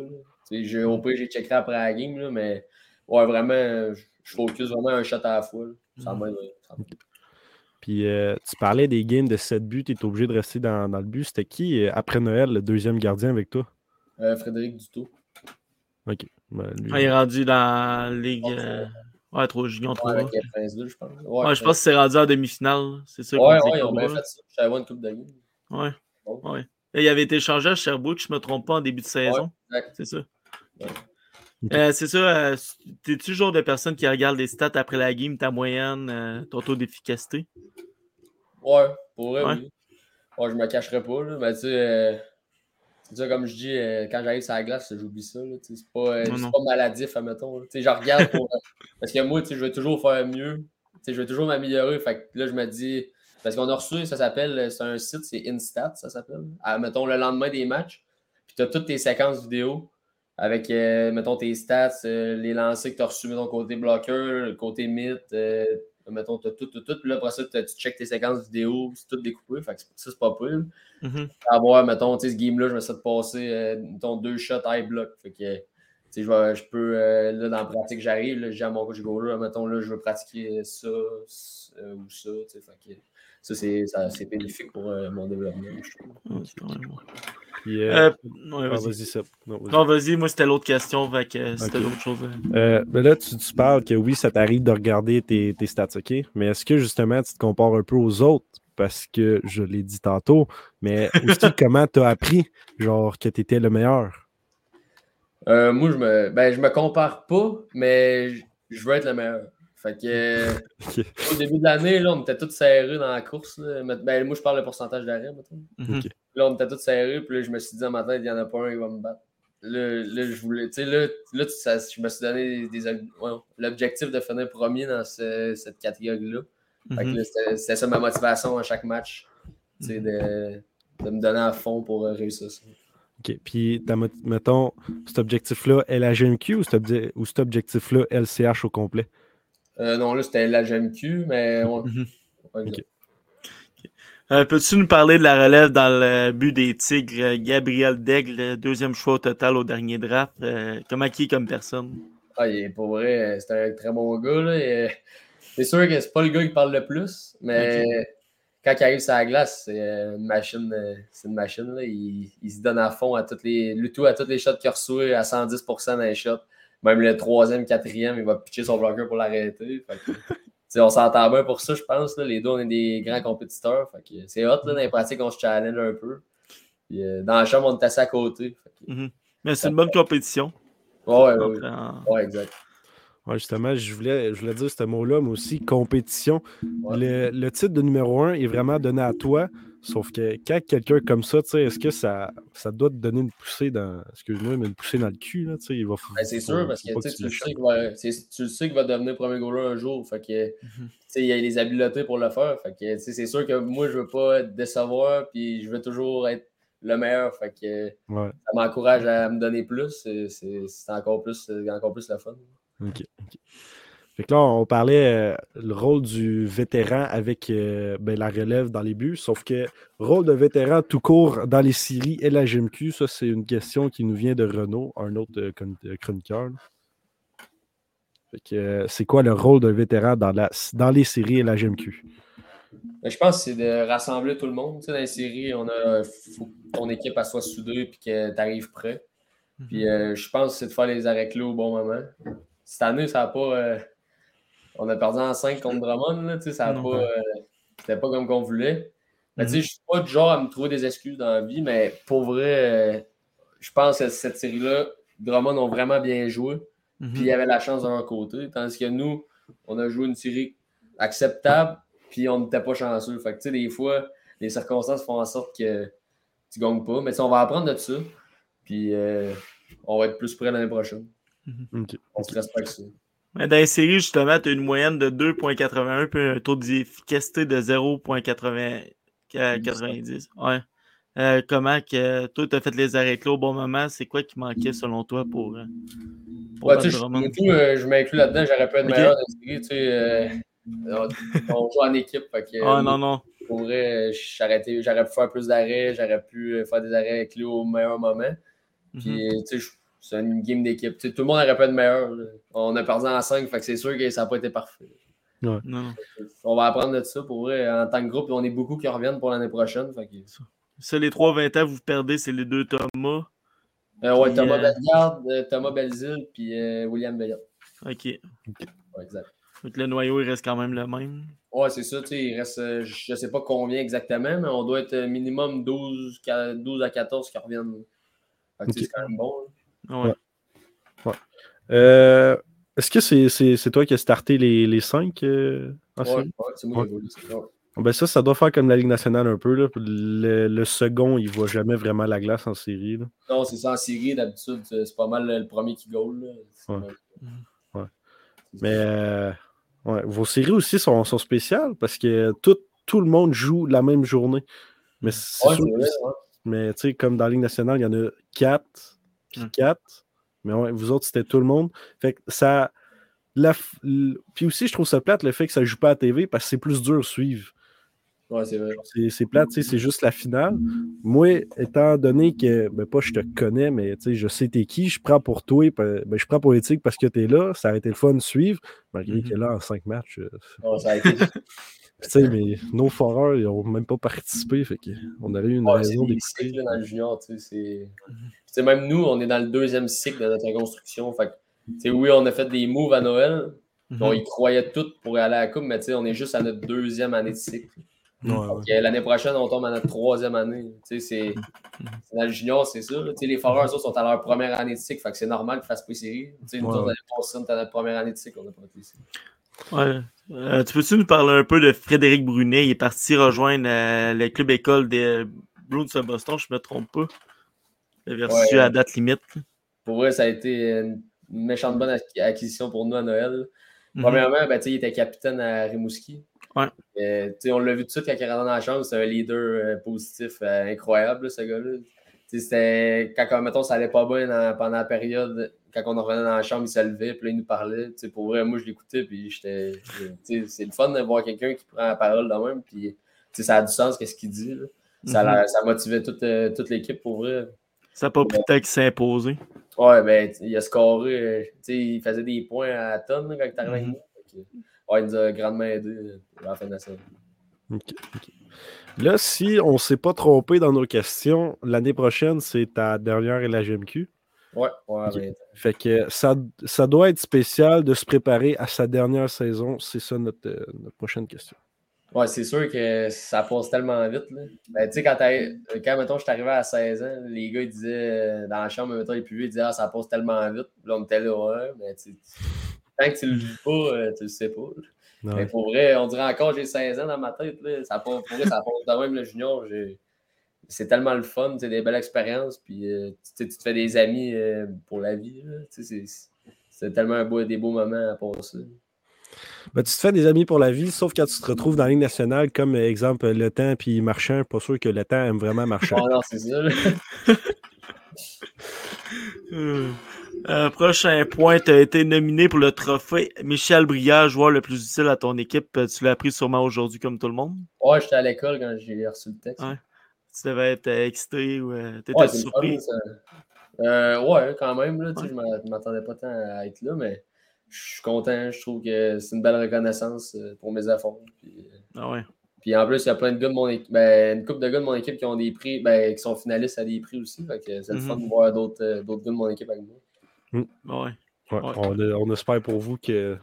[0.51, 2.65] j'ai- au pire, j'ai checkerai après la game, là, mais
[3.09, 5.67] ouais, vraiment, je focus vraiment un shot à la fois.
[5.99, 6.21] Ça Mhm.
[6.21, 6.35] m'aide.
[7.81, 10.89] Puis euh, tu parlais des games de 7 buts, tu es obligé de rester dans,
[10.89, 11.25] dans le but.
[11.25, 13.67] C'était qui, euh, après Noël, le deuxième gardien avec toi?
[14.21, 15.09] Euh, Frédéric Duto.
[16.07, 16.27] Ok.
[16.51, 18.45] Ben, lui, Ah, il est rendu dans la Ligue.
[18.49, 18.87] euh,
[19.33, 20.13] Ouais, 3 Junior Ouais, 3.
[20.13, 21.11] avec euh, Princeville, je pense.
[21.25, 23.03] Ouais, je pense que c'est rendu en demi-finale.
[23.07, 23.37] C'est ça.
[23.37, 24.41] Ouais, ouais, ils ont bien fait ça.
[24.49, 25.27] Je savais une coupe de game.
[25.71, 25.91] Ouais.
[26.25, 26.67] Ouais.
[26.97, 29.51] Et il avait été changé à Sherbrooke, je me trompe pas, en début de saison.
[29.93, 30.25] c'est ça.
[30.81, 30.87] Ouais.
[31.73, 32.19] Euh, c'est ça.
[32.53, 32.57] euh,
[33.03, 36.43] T'es-tu le genre de personne qui regarde les stats après la game, ta moyenne, euh,
[36.47, 37.47] ton taux d'efficacité?
[38.63, 39.55] Ouais, pour vrai, Ouais.
[39.55, 39.71] oui.
[40.39, 41.37] Ouais, je me cacherai pas, là.
[41.39, 42.17] Mais tu sais, euh,
[43.13, 46.25] ça, comme je dis, euh, quand j'arrive sur la glace, j'oublie ça, C'est pas, euh,
[46.25, 47.61] pas maladif, admettons.
[47.63, 48.49] Tu sais, je regarde pour.
[48.55, 48.59] euh,
[49.01, 50.59] parce que moi, tu sais, je veux toujours faire mieux.
[50.95, 51.99] Tu sais, je veux toujours m'améliorer.
[52.01, 53.07] Fait que là, je me dis.
[53.47, 56.43] Parce qu'on a reçu, ça s'appelle, c'est un site, c'est Instat, ça s'appelle.
[56.65, 58.05] Ah, mettons, le lendemain des matchs.
[58.49, 59.89] Puis tu as toutes tes séquences vidéo
[60.37, 64.57] avec, euh, mettons, tes stats, euh, les lancers que tu as reçus, mettons, côté bloqueur,
[64.57, 65.65] côté mythe, euh,
[66.11, 66.99] mettons, tu as tout, tout, tout.
[66.99, 69.63] Puis là, après ça, tu checkes tes séquences vidéo, c'est tout découpé.
[69.63, 70.65] Fait que ça, c'est pas pire.
[71.03, 71.29] Mhm.
[71.49, 74.63] Avoir, mettons, tu sais, ce game-là, je me suis fait passer, euh, mettons, deux shots
[74.67, 75.11] high block.
[75.23, 75.63] Fait que, tu
[76.11, 78.85] sais, je, vais- je peux, euh, là, dans la pratique, j'arrive, là, dis à mon
[78.85, 82.61] coach goaler, mettons, là, je veux pratiquer ça euh, ou ça, tu sais.
[82.61, 83.01] Fait que,
[83.47, 86.17] ça, c'est, ça, c'est bénéfique pour euh, mon développement, je trouve.
[86.33, 86.41] Euh,
[87.69, 88.15] Euh, ouais,
[88.65, 88.85] ah, vas-y.
[88.87, 89.25] vas-y, Seb.
[89.47, 89.73] Non, vas-y.
[89.73, 92.19] Non, vas-y, moi c'était l'autre question, fait que c'était l'autre chose.
[92.23, 92.57] euh.
[92.81, 95.87] Euh, ben là, tu, tu parles que oui, ça t'arrive de regarder tes, tes stats,
[95.95, 96.13] OK?
[96.35, 98.47] Mais est-ce que justement, tu te compares un peu aux autres?
[98.75, 100.49] Parce que je l'ai dit tantôt,
[100.83, 102.47] mais aussi comment tu as appris,
[102.79, 104.29] genre, que tu étais le meilleur?
[105.49, 109.15] Euh, moi, je me, ben, je me compare pas, mais je, je veux être le
[109.15, 109.43] meilleur.
[109.87, 110.53] Fait que, euh,
[111.33, 113.59] au début de l'année, là, on était tous serrés dans la course.
[113.59, 113.83] là.
[113.97, 115.61] Ben, moi, je parle de pourcentage d'arrêt, mettons.
[115.79, 116.01] Mhm.
[116.35, 118.23] Là, on était tous serrés, puis là, je me suis dit dans ma tête, il
[118.25, 119.21] n'y en a pas un qui va me battre.
[119.63, 122.81] Là, là, je voulais, tu sais, là, là tu- ça- je me suis donné des,
[122.81, 122.91] des-
[123.21, 126.41] ouais, l'objectif de finir premier dans ce- cette catégorie-là.
[126.95, 127.17] Fait que Mhm.
[127.17, 127.25] là,
[127.57, 129.27] c'était ça ma motivation à chaque match.
[129.81, 130.63] tu sais, de,
[131.05, 132.63] de me donner à fond pour euh, réussir ça.
[133.19, 133.39] OK.
[133.45, 133.85] Puis,
[134.25, 134.73] mettons,
[135.07, 139.07] cet objectif-là, LHMQ ou cet, obje- ou cet objectif-là, LCH au complet?
[139.79, 141.85] Euh, non, là, c'était la GMQ, mais on...
[144.33, 147.37] Euh, Peux-tu nous parler de la relève dans le but des Tigres?
[147.37, 150.33] Gabriel Daigle, deuxième choix au total au dernier draft.
[150.43, 151.93] Euh, comment qui est comme personne?
[152.37, 154.43] Ah, il est pour vrai, euh, c'est un très bon gars.
[154.43, 154.89] Là,
[155.55, 157.85] c'est sûr que c'est pas le gars qui parle le plus, mais
[158.65, 160.75] quand il arrive sur la glace, c'est une machine.
[161.13, 161.75] C'est une machine.
[161.77, 161.85] Là.
[161.85, 163.77] Il, il se donne à fond à toutes les.
[163.77, 166.41] Le tout à toutes les shots qu'il reçoit à 110% dans les shots.
[166.87, 169.85] Même le troisième, quatrième, il va pitcher son bloqueur pour l'arrêter.
[170.79, 172.17] On s'entend bien pour ça, je pense.
[172.17, 172.25] Là.
[172.25, 173.91] Les deux, on est des grands compétiteurs.
[174.27, 174.49] C'est hot.
[174.51, 176.21] Là, dans les pratiques, on se challenge un peu.
[176.89, 178.57] Puis, euh, dans la chambre, on est assis à côté.
[178.87, 179.09] Que-
[179.43, 180.53] Mais c'est une bonne compétition.
[181.07, 182.53] Ouais, ouais, Donc, ouais, ouais, exact.
[183.27, 186.43] Ouais, justement, je voulais, je voulais dire ce mot-là, mais aussi compétition.
[186.83, 186.97] Ouais.
[186.99, 189.49] Le, le titre de numéro un est vraiment donné à toi,
[189.87, 193.21] sauf que quand quelqu'un comme ça, tu sais, est-ce que ça, ça doit te donner
[193.21, 194.03] une poussée dans.
[194.13, 196.67] Excuse-moi, mais une poussée dans le cul, là, tu sais, il va Ben, c'est sûr,
[196.67, 198.09] parce que tu le sais qu'il va, tu
[198.43, 200.07] le sais qu'il va devenir premier goaler un jour.
[200.09, 200.89] Fait que, tu Mhm.
[201.09, 202.59] sais, il y a les habiletés pour le faire.
[202.63, 206.29] Fait que, c'est sûr que moi, je veux pas être décevoir, puis je veux toujours
[206.29, 206.47] être
[206.83, 207.35] le meilleur.
[207.37, 210.07] Fait que Ouais, ça m'encourage à me donner plus.
[210.29, 212.37] C'est, encore plus, encore plus le fun.
[212.81, 213.03] ok.
[214.17, 218.71] Fait que là, on parlait euh, le rôle du vétéran avec euh, ben, la relève
[218.71, 219.67] dans les buts, sauf que
[219.99, 223.91] rôle de vétéran tout court dans les séries et la GMQ, ça, c'est une question
[223.91, 225.53] qui nous vient de Renaud, un autre euh,
[225.85, 226.45] euh, chroniqueur.
[226.45, 226.57] là.
[228.31, 231.43] Fait que euh, c'est quoi le rôle d'un vétéran dans, la, dans les séries et
[231.43, 232.05] la GMQ?
[233.03, 234.81] Mais je pense que c'est de rassembler tout le monde.
[234.81, 236.03] Tu sais, dans les séries, on a,
[236.37, 239.03] faut que ton équipe elle soit soudée et que tu arrives prêt.
[239.69, 242.03] Puis euh, je pense que c'est de faire les arrêts clés au bon moment.
[242.65, 243.79] Cette année, ça n'a pas.
[244.79, 246.23] On a perdu en 5 contre Drummond.
[246.23, 246.81] Là, tu sais, ça pas.
[246.81, 247.07] euh,
[247.81, 248.93] C'était pas comme qu'on voulait.
[249.37, 251.43] Mais tu sais, je suis pas du genre à me trouver des excuses dans la
[251.43, 253.01] vie, mais pour vrai, euh,
[253.61, 254.87] je pense que cette série-là,
[255.19, 256.59] Drummond ont vraiment bien joué.
[257.01, 257.13] Mhm.
[257.13, 258.51] Puis il y avait la chance de leur côté.
[258.51, 259.27] Tandis que nous,
[259.67, 260.57] on a joué une série
[260.99, 261.79] acceptable,
[262.11, 263.19] puis on n'était pas chanceux.
[263.19, 264.09] Fait que, tu sais, des fois,
[264.41, 265.93] les circonstances font en sorte que
[266.51, 267.01] tu gagnes pas.
[267.03, 267.95] Mais on va apprendre de ça.
[268.65, 269.33] Puis euh,
[269.87, 271.07] on va être plus prêt l'année prochaine.
[271.73, 271.97] Ok.
[272.15, 272.83] On se respecte ça.
[273.37, 277.45] Mais dans les séries, justement, tu as une moyenne de 2,81 puis un taux d'efficacité
[277.45, 280.29] de 0,90.
[280.37, 280.61] Ouais.
[281.19, 283.89] Euh, comment que toi, tu as fait les arrêts clos au bon moment?
[283.89, 285.65] C'est quoi qui manquait selon toi pour, euh,
[286.61, 288.45] pour Ouais, je, je m'inclus là-dedans.
[288.47, 289.61] J'aurais pu être meilleur dans la série.
[289.61, 290.29] Tu sais, euh,
[291.49, 292.25] on, joue en équipe.
[292.31, 293.23] Fait que, Ah non, non.
[293.49, 294.13] J'aurais
[294.63, 294.83] pu
[295.15, 295.95] faire plus d'arrêts.
[295.95, 298.37] J'aurais pu faire des arrêts clés au meilleur moment.
[298.93, 299.01] Mhm.
[299.01, 299.71] Puis, tu sais, je-
[300.09, 300.97] c'est une game d'équipe.
[300.99, 302.11] Tout le monde aurait pu être meilleur.
[302.11, 302.25] là.
[302.55, 304.89] On a perdu en 5, fait que c'est sûr que ça n'a pas été parfait.
[305.43, 305.61] Non.
[306.45, 307.71] On va apprendre de ça pour vrai.
[307.71, 309.93] En tant que groupe, on est beaucoup qui reviennent pour l'année prochaine.
[309.95, 310.15] Fait que,
[310.79, 313.27] Ça, les 3-20 ans, vous perdez, c'est les deux Thomas.
[314.05, 317.39] Euh, ouais, Puis, Thomas euh, Bellegarde, euh, Thomas Belzile, puis euh, William Veillot.
[317.85, 318.05] OK.
[318.05, 318.21] Ouais,
[319.03, 319.27] exact.
[319.63, 321.25] Que le noyau, il reste quand même le même.
[321.53, 322.01] Ouais, c'est ça.
[322.11, 326.55] Il reste, euh, je sais pas combien exactement, mais on doit être minimum 12, qua-
[326.55, 327.73] 12 à 14 qui reviennent.
[328.71, 329.33] C'est quand même bon.
[329.43, 329.53] là.
[329.91, 330.15] Ouais.
[331.71, 332.37] Euh,
[332.77, 336.09] Est-ce que c'est c'est- c'est toi qui as starté les, les cinq euh, en Ouais,
[336.09, 336.31] série?
[336.39, 336.89] ouais, c'est moi Ouais.
[336.89, 337.37] qui ai volé ça.
[337.39, 337.83] Ouais.
[337.83, 339.55] Ben ça, ça doit faire comme la Ligue nationale un peu.
[339.55, 339.69] Là.
[339.77, 342.97] Le, le second, il voit jamais vraiment la glace en série.
[342.99, 343.07] là.
[343.31, 346.21] Non, c'est ça en série, d'habitude, c'est pas mal le premier qui goal.
[346.21, 346.75] là.
[346.75, 346.87] Ouais.
[347.75, 347.87] Ouais.
[348.63, 349.33] Mais euh,
[349.87, 353.83] ouais, vos séries aussi sont, sont spéciales parce que tout, tout le monde joue la
[353.83, 354.45] même journée.
[355.03, 355.87] Mais c'est Ouais, ouais.
[356.45, 358.96] mais tu sais, comme dans la Ligue nationale, il y en a quatre,
[359.41, 359.51] puis Mm.
[359.51, 360.07] quatre.
[360.45, 361.71] Mais vous autres, c'était tout le monde.
[362.01, 362.73] Fait que ça.
[363.35, 363.53] La,
[363.85, 366.27] l- puis aussi, je trouve ça plate le fait que ça joue pas à TV
[366.27, 367.53] parce que c'est plus dur à suivre.
[368.29, 368.75] Ouais, c'est vrai.
[368.83, 370.57] C'est c'est plate, tu sais, c'est juste la finale.
[371.05, 374.65] Moi, étant donné que, ben pas je te connais, mais tu sais, je sais t'es
[374.67, 377.69] qui, je prends pour toi, ben, je prends pour l'éthique parce que t'es là, ça
[377.71, 378.61] a été le fun de suivre,
[378.93, 379.29] malgré Mhm.
[379.31, 380.29] que là, en cinq matchs, euh,
[380.63, 381.09] Ouais, ça a été.
[382.03, 384.77] tu sais, mais nos foreurs, ils n'ont même pas participé, fait
[385.23, 386.51] on avait eu une Ouais, raison d'écouter.
[386.51, 387.89] dans le junior, tu sais, c'est...
[388.09, 388.13] Tu
[388.53, 391.29] sais, même nous, on est dans le deuxième cycle de notre reconstruction, fait
[391.85, 393.53] que, oui, on a fait des moves à Noël,
[393.91, 394.03] Mhm.
[394.03, 396.35] on y croyait tous pour aller à la coupe, mais tu sais, on est juste
[396.35, 397.69] à notre deuxième année de cycle.
[398.27, 400.73] Ouais, L'année prochaine, on tombe à notre troisième année.
[400.85, 401.35] C'est...
[402.13, 402.95] Dans le junior, c'est ça.
[403.23, 405.67] les foreurs, eux sont à leur première année de cycle, fait que c'est normal qu'ils
[405.67, 406.31] fassent pas série.
[406.41, 406.95] Nous Ouais, autres,
[407.37, 408.95] on était à notre première année de cycle, on n'a pas été ici.
[409.73, 410.01] Ouais.
[410.31, 412.67] Euh, tu peux-tu nous parler un peu de Frédéric Brunet?
[412.67, 415.25] Il est parti rejoindre euh, le club école des
[415.69, 417.07] Bruins de Boston, je me trompe pas.
[418.07, 418.61] Le versu Ouais.
[418.61, 419.21] à date limite.
[419.85, 423.47] Pour vrai, ça a été une méchante bonne acqui- acquisition pour nous à Noël.
[423.95, 424.03] Mhm.
[424.03, 426.25] Premièrement, ben, il était capitaine à Rimouski.
[426.57, 426.67] Ouais.
[427.03, 428.97] Euh, on l'a vu tout de suite quand il est rentré dans la chambre, c'est
[428.97, 431.79] un leader euh, positif euh, incroyable, ce gars-là.
[432.27, 436.37] C'était quand, mettons, ça allait pas bien dans- pendant la période, quand on revenait dans
[436.37, 437.89] la chambre, il se levait, puis là, il nous parlait.
[438.13, 439.73] Pour vrai, moi, je l'écoutais, puis j'étais.
[440.25, 442.97] C'est le fun de voir quelqu'un qui prend la parole de même, puis
[443.33, 444.55] ça a du sens, qu'est-ce qu'il dit.
[444.55, 444.67] là.
[445.05, 445.27] Ça, Mhm.
[445.31, 447.47] la- ça motivait toute, euh, toute l'équipe, pour vrai.
[447.93, 449.37] Ça n'a pas pris de temps qu'il s'est imposé.
[449.79, 453.45] Ouais, ben, il a scoré, euh, il faisait des points à la tonne là, quand
[453.45, 454.47] il est arrivé avec
[454.89, 456.99] Ouais, il nous a grandement aidé euh, à la fin de la saison.
[457.73, 457.83] OK,
[458.15, 458.29] OK.
[458.99, 463.41] Là, si on ne s'est pas trompé dans nos questions, l'année prochaine, c'est ta dernière
[463.47, 464.09] LHMQ.
[464.55, 465.15] Ouais, ouais, Ok.
[465.17, 469.79] ben, Fait que ça, ça doit être spécial de se préparer à sa dernière saison.
[469.79, 471.57] C'est ça notre, euh, notre prochaine question.
[472.15, 474.31] ouais, c'est sûr que ça passe tellement vite.
[474.31, 474.43] Là.
[474.71, 477.69] Ben, tu sais, quand, quand, mettons, je suis arrivé à 16 ans, les gars, ils
[477.69, 477.91] disaient,
[478.45, 480.69] euh, dans la chambre, mettons, les vieux, ils disaient, ah, ça passe tellement vite.
[480.87, 482.17] Là, on était là, ouais, mais tu sais,
[482.99, 484.69] tant que tu le vis pas, euh, tu le sais pas.
[485.23, 487.61] Mais pour vrai, on dirait encore j'ai 16 ans dans ma tête.
[487.63, 487.83] Là.
[487.85, 489.65] Ça pour vrai, ça passe de même le junior.
[490.69, 492.59] C'est tellement le fun, c'est des belles expériences.
[492.59, 495.43] Puis euh, tu, te fais des amis euh, pour la vie.
[495.71, 498.67] C'est tellement un beau, des beaux moments à passer.
[499.75, 501.85] Ben, tu te fais des amis pour la vie, sauf quand tu te retrouves dans
[501.85, 504.45] la Ligue nationale, comme exemple Le Temps puis Marchand.
[504.45, 505.97] Pas sûr que Le Temps aime vraiment Marchand.
[506.05, 506.63] Ah non, c'est ça.
[510.49, 514.89] Euh, prochain point, tu as été nominé pour le trophée Michel Briard, joueur le plus
[514.91, 515.77] utile à ton équipe.
[515.77, 517.57] Euh, Tu l'as appris sûrement aujourd'hui comme tout le monde.
[517.81, 519.65] Ouais, j'étais à l'école quand j'ai reçu le texte.
[519.65, 519.75] Ouais.
[520.41, 522.79] Tu devais être euh, excité ou euh, t'étais Ouais, surpris.
[523.81, 525.03] Euh, ouais, quand même.
[525.03, 527.25] Là, tu sais, Je ne m'attendais pas tant à être là, mais
[527.69, 528.51] je suis content.
[528.53, 531.19] Je trouve que c'est une belle reconnaissance pour mes efforts.
[531.43, 532.23] Puis, Ah ouais.
[532.61, 534.59] Puis en plus, il y a plein de gars de mon équipe, ben, une couple
[534.61, 537.01] de gars de mon équipe qui ont des prix, ben, qui sont finalistes à des
[537.01, 537.45] prix aussi.
[537.47, 538.07] Fait que c'est le Mhm.
[538.07, 539.97] fun de voir d'autres d'autres gars de mon équipe avec moi.
[540.85, 541.11] Ouais.
[541.53, 541.73] Ouais, Ouais.
[541.77, 541.97] On,
[542.29, 543.37] on espère pour vous que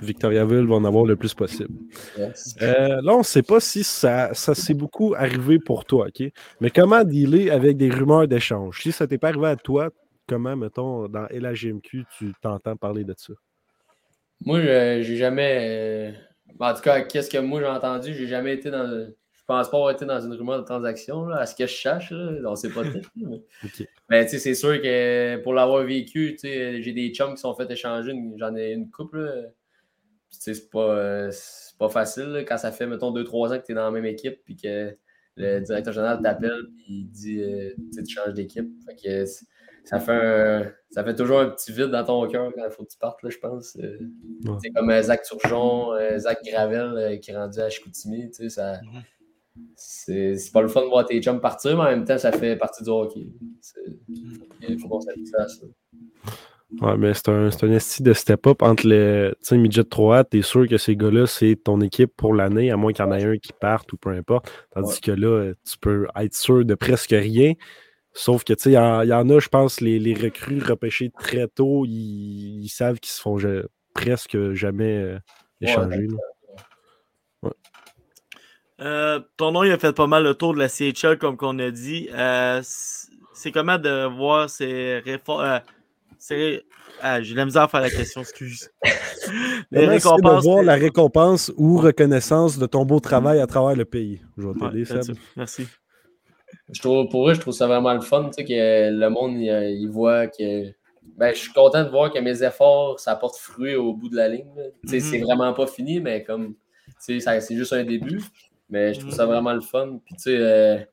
[0.00, 1.74] Victoriaville va en avoir le plus possible.
[2.16, 2.56] Yes.
[2.62, 6.26] Euh, là, on ne sait pas si ça, ça s'est beaucoup arrivé pour toi, OK?
[6.62, 8.80] Mais comment dealer avec des rumeurs d'échange?
[8.82, 9.90] Si ça t'est pas arrivé à toi,
[10.26, 13.34] comment, mettons, dans LHGMQ, tu t'entends parler de ça?
[14.46, 15.58] Moi, je- j'ai jamais.
[15.60, 16.12] euh,
[16.58, 19.08] En tout cas, qu'est-ce que moi j'ai entendu, j'ai jamais été dans.
[19.42, 21.74] Je pense pas avoir été dans une rumeur de transaction, là, à ce que je
[21.74, 22.12] sache.
[22.12, 23.00] Là, on sait pas tout.
[23.16, 23.88] Mais, OK.
[24.08, 27.68] mais, tu sais, c'est sûr que pour l'avoir vécu, j'ai des chums qui sont fait
[27.70, 28.12] échanger.
[28.36, 29.50] J'en ai une couple.
[30.30, 31.30] c'est pas, euh,
[31.78, 34.06] pas facile là, quand ça fait, mettons, 2-3 ans que tu es dans la même
[34.06, 34.96] équipe puis que
[35.36, 38.68] le directeur général t'appelle puis il dit euh, tu changes d'équipe.
[39.84, 42.84] Ça fait, un- ça fait toujours un petit vide dans ton cœur quand il faut
[42.84, 43.76] que tu partes, là, je pense.
[43.82, 43.98] Euh,
[44.44, 44.56] Ouais.
[44.62, 48.28] C'est comme euh, Zach Turgeon, Zach Gravel qui est rendu à Chicoutimi.
[48.30, 49.02] tu sais, Ça, Mhm.
[49.02, 49.21] c'est
[49.76, 52.56] c'est pas le fun de voir tes chums partir, mais en même temps, ça fait
[52.56, 53.26] partie du hockey.
[54.68, 55.66] Il faut qu'on s'habitue à ça.
[56.80, 59.30] Ouais, mais c'est un, un esti de step-up entre les.
[59.40, 62.78] Tu sais, Midget 3 t'es sûr que ces gars-là, c'est ton équipe pour l'année, à
[62.78, 64.50] moins qu'il y en ait un qui parte ou peu importe.
[64.74, 65.00] Tandis Ouais.
[65.02, 67.52] que là, tu peux être sûr de presque rien.
[68.14, 71.10] Sauf que, tu sais, il y, y en a, je pense, les, les recrues repêchés
[71.18, 73.36] très tôt, ils, ils savent qu'ils se font
[73.94, 75.18] presque jamais euh,
[75.60, 76.06] échanger.
[78.82, 81.58] Euh, ton nom, il a fait pas mal le tour de la CHL, comme qu'on
[81.58, 82.08] a dit.
[82.12, 85.44] Euh, c'est comment de voir ces réformes.
[85.44, 85.58] euh,
[86.18, 86.62] ces-
[87.00, 88.70] Ah, j'ai la misère à faire la question, excuse.
[89.70, 90.44] Les Comment c'est de récompenses.
[90.44, 94.20] voir la récompense ou reconnaissance de ton beau travail à travers le pays?
[94.36, 95.02] Je vais Ouais, t'aider, Seb.
[95.02, 95.12] ça.
[95.36, 95.66] Merci.
[96.72, 99.34] Je trouve, pour eux, je trouve ça vraiment le fun, tu sais, que le monde,
[99.36, 99.46] il,
[99.80, 100.70] il voit que.
[101.16, 104.16] Ben, je suis content de voir que mes efforts, ça porte fruit au bout de
[104.16, 104.46] la ligne.
[104.56, 104.62] là.
[104.86, 105.02] Tu sais, Mhm.
[105.12, 106.54] c'est vraiment pas fini, mais comme,
[106.98, 107.18] c'est
[107.50, 108.20] juste un début.
[108.72, 110.00] Mais je trouve ça vraiment le fun.
[110.04, 110.84] Puis, tu sais, euh, tu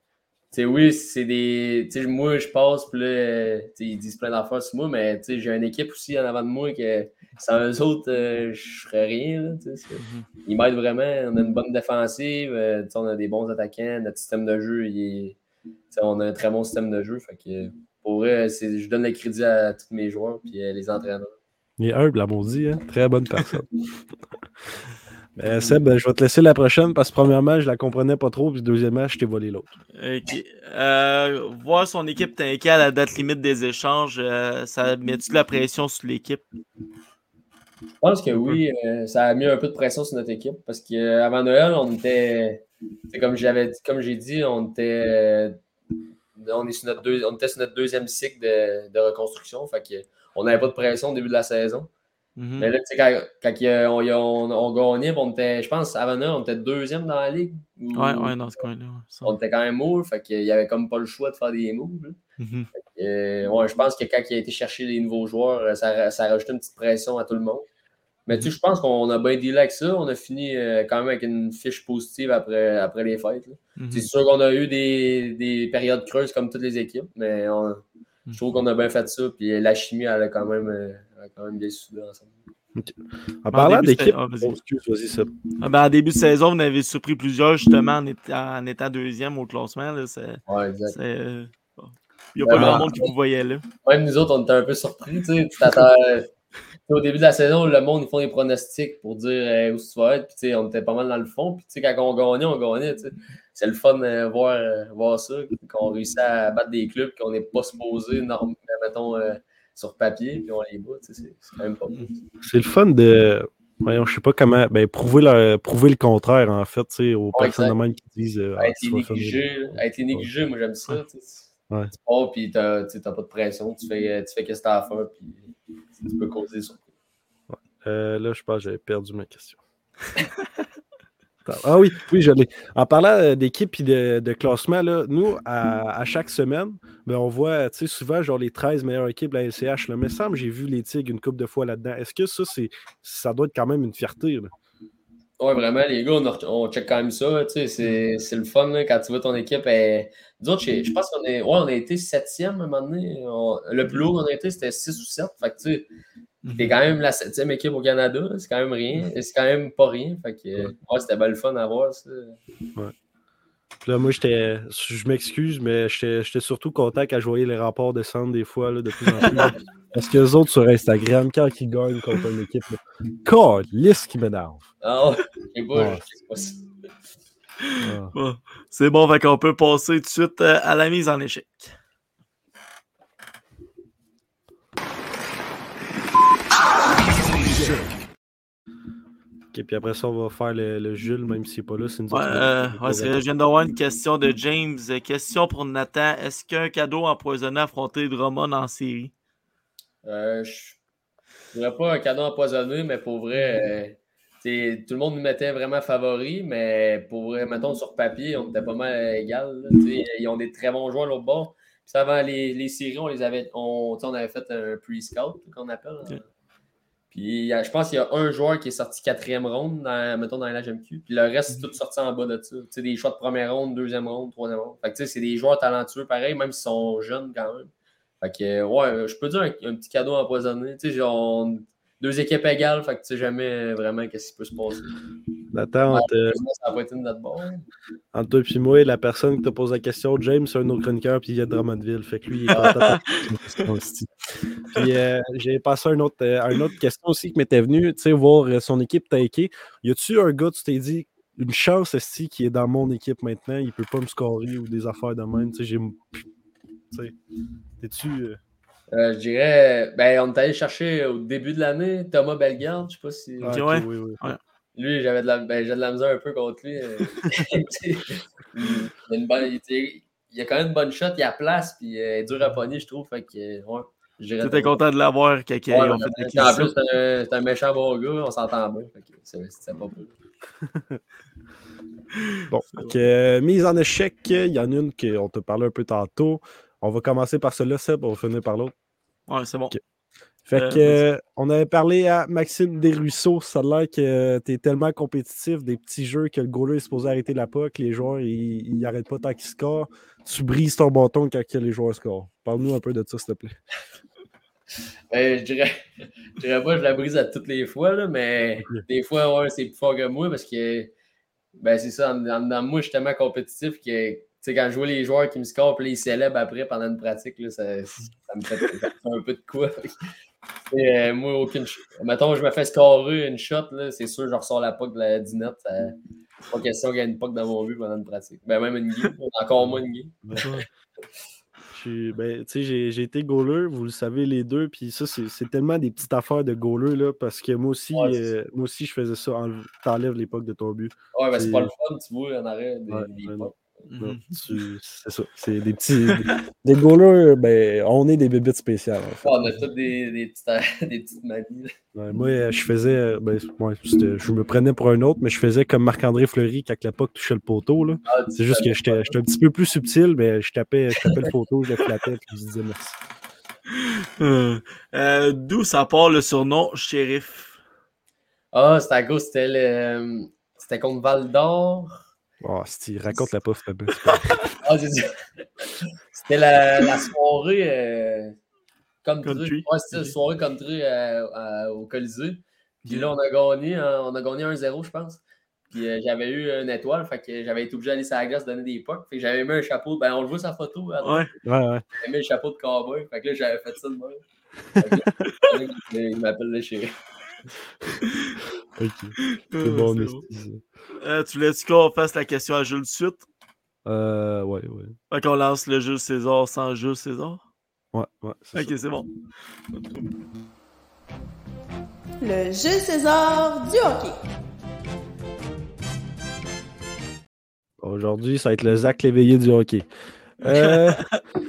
[0.52, 1.88] sais, oui, c'est des.
[1.92, 4.76] Tu sais, moi, je passe, puis là, euh, tu sais, ils disent plein d'affaires sur
[4.76, 7.08] moi, mais, tu sais, j'ai une équipe aussi en avant de moi que
[7.40, 9.76] sans eux autres, euh, je ferais rien, là, tu sais.
[9.78, 10.24] c'est- Mhm.
[10.48, 11.32] ils m'aident vraiment.
[11.32, 14.46] On a une bonne défensive, euh, tu sais, on a des bons attaquants, notre système
[14.46, 17.18] de jeu, il est- tu sais, on a un très bon système de jeu.
[17.20, 17.70] Fait que,
[18.04, 21.28] pour c'est- je donne le crédit à tous mes joueurs et les entraîneurs.
[21.80, 22.80] Il est humble, à maudit, hein?
[22.88, 23.66] Très bonne personne.
[25.42, 28.30] Euh, Seb, je vais te laisser la prochaine parce que premièrement, je la comprenais pas
[28.30, 29.72] trop, puis deuxièmement, je t'ai volé l'autre.
[29.94, 30.44] Ok.
[30.74, 35.36] Euh, voir son équipe t'inquiète à la date limite des échanges, euh, ça met-tu de
[35.36, 36.42] la pression sur l'équipe?
[37.82, 40.58] Je pense que oui, euh, ça a mis un peu de pression sur notre équipe
[40.66, 42.66] parce qu'avant Noël, on était,
[43.10, 45.54] c'est comme j'avais comme j'ai dit, on était,
[46.52, 49.66] on, est sur notre deux- on était sur notre deuxième cycle de, de reconstruction.
[49.68, 49.96] Fait que
[50.40, 51.88] on n'avait pas de pression au début de la saison.
[52.36, 52.60] Mhm.
[52.60, 56.22] Mais là, tu sais, quand, a- on, on, on gagnait, on était, je pense, avant
[56.22, 57.54] on était deuxième dans la ligue.
[57.82, 58.86] ou- Ouais, ouais, dans ce coin-là.
[58.86, 59.02] ouais.
[59.22, 61.52] On était quand même move, fait qu'il y avait comme pas le choix de faire
[61.52, 61.90] des moves.
[62.04, 62.10] là.
[62.38, 62.66] Mhm.
[63.02, 66.12] Euh, ouais, je pense que quand il a été chercher les nouveaux joueurs, euh, ça,
[66.12, 67.60] ça a rajouté une petite pression à tout le monde.
[68.28, 69.96] Mais tu sais, je pense qu'on a bien dealé avec ça.
[69.98, 73.50] On a fini euh, quand même avec une fiche positive après, après les fêtes.
[73.76, 73.90] Mhm.
[73.92, 77.76] C'est sûr qu'on a eu des, des périodes creuses comme toutes les équipes, mais on-
[78.32, 79.24] je trouve qu'on a bien fait ça.
[79.38, 82.32] Puis la chimie, elle a quand même, euh, elle a quand même bien soudé ensemble.
[83.44, 84.28] En parlant début, d'équipe, ah.
[85.62, 88.90] Ah ben, en début de saison, vous avez surpris plusieurs, justement, en étant, en étant
[88.90, 89.92] deuxième au classement.
[89.92, 90.98] Là, c'est, Ouais, exact.
[91.00, 91.86] euh, bon.
[92.36, 93.58] Il n'y a pas grand monde qui vous voyait là.
[93.88, 95.22] Même nous autres, on était un peu surpris.
[95.22, 95.50] Tu
[96.90, 99.78] au début de la saison, le monde, ils font des pronostics pour dire euh, où
[99.78, 100.28] tu vas être.
[100.28, 101.54] Puis, tu sais, on était pas mal dans le fond.
[101.54, 102.96] Puis, tu sais, quand on gagnait, on gagnait.
[102.96, 103.12] tu sais.
[103.60, 105.36] C'est le fun de voir, euh, voir ça,
[105.70, 109.34] qu'on réussit à battre des clubs qu'on n'est pas supposé, norm- mettons, euh,
[109.76, 110.94] sur papier, puis on les bat.
[111.06, 111.88] tu C'est quand même pas.
[112.42, 113.46] C'est le fun de.
[113.82, 114.66] Voyons, je sais pas comment.
[114.72, 118.40] Ben, prouver, le, prouver le contraire, en fait, tu aux Ouais, personnes même qui disent.
[118.40, 121.06] euh, Ah, être tu négligé, être négligé, moi j'aime ça.
[121.12, 121.18] tu.
[121.70, 121.84] Ouais.
[121.92, 124.78] Tu pars, puis tu t'as pas de pression, tu fais, tu fais ce que t'as
[124.86, 125.76] à faire, puis
[126.10, 126.76] tu peux causer sur
[127.88, 129.58] Euh, là, je pense que j'avais perdu ma question.
[131.64, 132.48] Ah oui, oui, je l'ai.
[132.76, 133.84] En parlant euh, d'équipe et
[134.22, 136.74] de, classement, là, nous, à, chaque semaine,
[137.08, 139.88] ben, on voit souvent genre les 13 meilleures équipes de la LCH.
[139.88, 139.98] Là.
[139.98, 141.96] Mais semble j'ai vu les Tigres une couple de fois là-dedans.
[141.96, 142.70] Est-ce que ça, c'est
[143.02, 144.40] ça doit être quand même une fierté?
[145.40, 147.46] Ouais, vraiment, les gars, on, on check quand même ça.
[147.48, 149.62] C'est, le fun là, quand tu vois ton équipe.
[149.62, 153.24] autres, je pense qu'on est, ouais, on a été septième à un moment donné.
[153.26, 155.28] On- le plus haut qu'on a été, c'était 6 ou 7.
[155.42, 155.86] Fait que
[156.58, 158.22] t'es quand même la septième équipe au Canada.
[158.38, 159.10] C'est quand même rien.
[159.22, 160.18] C'est quand même pas rien.
[160.24, 161.94] Fait que, ouais, c'était bien le fun à voir.
[161.94, 162.10] Ça.
[163.80, 164.60] Puis là, moi, j'étais.
[164.70, 168.72] Je m'excuse, mais j'étais j'étais surtout content quand je voyais les rapports descendre des fois
[168.72, 169.66] là, de plus en plus.
[169.94, 172.64] Parce que les autres sur Instagram, quand ils gagnent contre une équipe,
[173.72, 174.60] lisse qui m'énerve.
[174.84, 175.18] Ah ouais,
[175.68, 176.00] Ouais.
[178.14, 178.36] Bon,
[178.70, 181.46] c'est bon, fait qu'on peut passer tout de suite euh, à la mise en échec.
[189.60, 191.88] Ok, puis après ça, on va faire le, le Jules, même s'il n'est pas là.
[191.90, 194.78] C'est nous Ouais, euh, va- ouais, c'est- je viens d'avoir une question de James.
[194.90, 196.16] Euh, Question pour Nathan.
[196.18, 199.12] Est-ce qu'un cadeau empoisonné a affronté Drummond en série?
[200.08, 200.76] Euh, je
[201.56, 203.96] ne dirais pas un cadeau empoisonné, mais pour vrai,
[204.46, 208.50] euh, tout le monde nous mettait vraiment favori, mais pour vrai, mettons sur papier, on
[208.50, 209.62] était pas mal égal.
[209.62, 211.56] là, t'sais, Ils ont des très bons joueurs l'autre bord.
[211.92, 213.50] Puis avant les, les séries, on les avait.
[213.54, 215.98] On avait fait un pre-scout qu'on appelle.
[216.12, 216.18] hein.
[217.10, 220.20] Puis a- je pense qu'il y a un joueur qui est sorti quatrième ronde, dans,
[220.20, 221.00] mettons dans la LHMQ.
[221.06, 222.56] Puis le reste, c'est tout sorti en bas de ça.
[222.70, 224.78] T'sais, des choix de première ronde, deuxième ronde, troisième ronde.
[224.84, 227.68] Fait que, t'sais, c'est des joueurs talentueux, pareil, même s'ils sont jeunes quand même.
[228.22, 230.74] Fait que, ouais, je peux dire un, un petit cadeau empoisonné.
[230.78, 231.48] Tu sais, genre,
[232.02, 234.82] deux équipes égales, fait que tu sais jamais vraiment qu'est-ce qui peut se passer.
[235.54, 237.42] Nathan, entre, Heureusement, Ça n'a pas été de notre bord.
[238.14, 240.84] entre toi et moi, la personne qui te pose la question, James, c'est un autre
[240.84, 242.04] chroniqueur, puis il est de Drummondville.
[242.04, 242.98] Fait que lui, il est content.
[244.76, 248.02] Puis euh, j'ai passé une autre, euh, une autre question aussi qui m'était venue, tu
[248.04, 249.50] sais, voir euh, son équipe taker.
[249.84, 251.08] Y a-tu un gars, tu t'es dit,
[251.38, 254.68] une chance, esti, qui est dans mon équipe maintenant, il peut pas me scorer ou
[254.68, 255.78] des affaires de même, tu sais, j'ai.
[256.14, 256.26] Tu
[256.92, 257.14] sais,
[257.82, 258.08] t'es-tu.
[258.10, 258.36] euh,
[258.94, 262.90] Euh, je dirais, ben, on est allé chercher au début de l'année Thomas Bellegarde.
[262.90, 263.40] Je sais pas si.
[263.44, 263.84] ah, ouais.
[263.86, 264.32] oui, oui.
[264.80, 266.78] Lui, j'avais de la, ben, j'ai de la misère un peu contre lui.
[266.82, 266.98] euh.
[268.56, 271.32] il, a une bonne, il, il- il a quand même une bonne shot, il a
[271.32, 273.08] place, puis euh, il est dur à pogner, je trouve.
[273.08, 273.82] Fait que, ouais,
[274.20, 278.10] J'étais content de l'avoir ils Ouais, en plus, c'est un, c'est un méchant bon gars,
[278.26, 278.84] on s'entend bien.
[278.94, 281.00] Fait que c'est c'est pas pire.
[282.50, 282.62] Bon,
[282.96, 286.42] euh, mise en échec, il y en a une qu'on te parlait un peu tantôt.
[286.82, 288.76] On va commencer par celle-là, Seb, on va finir par l'autre.
[289.28, 289.70] Ouais, c'est bon.
[290.50, 293.40] Fait Euh, que, euh, on avait parlé à Maxime Desruisseaux.
[293.40, 296.80] Ça a l'air que tu es tellement compétitif, des petits jeux que le goaler est
[296.80, 299.88] supposé arrêter la puck, les joueurs, ils n'arrêtent pas tant qu'ils scorent.
[300.26, 302.30] Tu brises ton bâton quand les joueurs scorent.
[302.44, 303.56] Parle-nous un peu de ça, s'il te plaît.
[305.12, 308.08] Ben, je dirais, je dirais pas que je la brise à toutes les fois, là,
[308.08, 310.90] mais des fois, ouais, c'est plus fort que moi parce que
[311.54, 315.30] ben, c'est ça, en, moi, je suis tellement compétitif que quand je vois les joueurs
[315.30, 318.42] qui me scorent, puis là, ils célèbrent après pendant une pratique, là, ça, ça me
[318.42, 319.70] fait, ça me fait un peu de quoi.
[320.74, 321.66] Euh, moi, aucune
[322.04, 325.20] Mettons, je me fais scorer une shot, c'est sûr, je ressors la puck de la
[325.20, 325.56] dinette.
[325.66, 328.40] C'est Pas question qu'il y ait une puck dans mon but pendant une pratique.
[328.46, 330.12] Ben, même une game, encore moins une game.
[331.86, 335.78] Ben, tu sais, j'ai été goaler, vous le savez les deux, puis ça, c'est tellement
[335.78, 338.94] des petites affaires de goaler, là, parce que moi aussi, Ouais, euh, moi aussi, je
[338.94, 339.32] faisais ça.
[339.34, 340.92] enlève- T'enlèves l'époque de ton but.
[341.20, 343.26] Ouais, ben, c'est C'est- pas le fun, tu vois, en arrêt des, Ouais, des
[343.90, 344.20] Mhm.
[344.46, 345.24] tu- C'est ça.
[345.36, 346.08] C'est des petits.
[346.66, 349.02] des goalers, ben, on est des bébites spéciales.
[349.02, 349.28] en fait.
[349.30, 350.46] Ouais, on a tous des, des, petites,
[350.90, 351.68] des petites manies.
[351.96, 352.96] Ouais, moi, euh, je faisais.
[352.96, 356.64] euh, Ben, ouais, je me prenais pour un autre, mais je faisais comme Marc-André Fleury
[356.64, 357.84] quand la puck touchait le poteau.
[357.86, 357.96] là.
[358.06, 361.00] Ah, C'est juste que j'étais j'étais un petit peu plus subtil, mais je tapais, je
[361.00, 362.90] tapais le poteau, je le flattais, puis je disais merci.
[364.22, 364.60] Euh,
[364.96, 367.46] euh, D'où ça part le surnom shérif?
[368.52, 370.28] Ah, c'était à cause, c'était le...
[370.58, 372.06] C'était contre Val d'Or.
[372.44, 373.86] Oh, si raconte la pof là-bas.
[374.72, 375.02] Ah, j'ai dit.
[376.14, 378.30] C'était la, la soirée euh,
[379.04, 379.24] country.
[379.34, 379.64] Country.
[379.72, 382.38] Ouais, c'était la soirée country euh, à- au Colisée.
[382.86, 385.18] Puis là, on a gagné, hein, on a gagné 1-0, je pense.
[385.72, 388.46] Puis euh, j'avais eu une étoile, fait que j'avais été obligé d'aller sur la glace
[388.46, 389.08] donner des pucks.
[389.10, 390.82] Fait que j'avais mis un chapeau, ben on le voit sa photo.
[390.82, 391.04] droite.
[391.04, 391.52] Ouais.
[391.52, 391.80] Ouais, ouais.
[392.02, 393.08] J'avais mis le chapeau de cowboy.
[393.08, 396.90] Fait que là, j'avais fait ça de que là, il m'appelle le chéri.
[398.82, 398.90] Ok.
[399.52, 399.96] C'est bon.
[401.06, 403.18] Euh, tu voulais-tu qu'on fasse la question à Jules de suite?
[403.88, 404.84] Euh, ouais, ouais.
[405.12, 407.54] Fait qu'on lance le Jules César sans Jules César?
[407.94, 408.34] Ouais, ouais.
[408.56, 409.06] Ok, c'est bon.
[412.22, 414.14] Le Jules César du hockey.
[417.82, 419.84] Aujourd'hui, ça va être le Zach Léveillé du hockey.
[420.46, 420.92] Euh,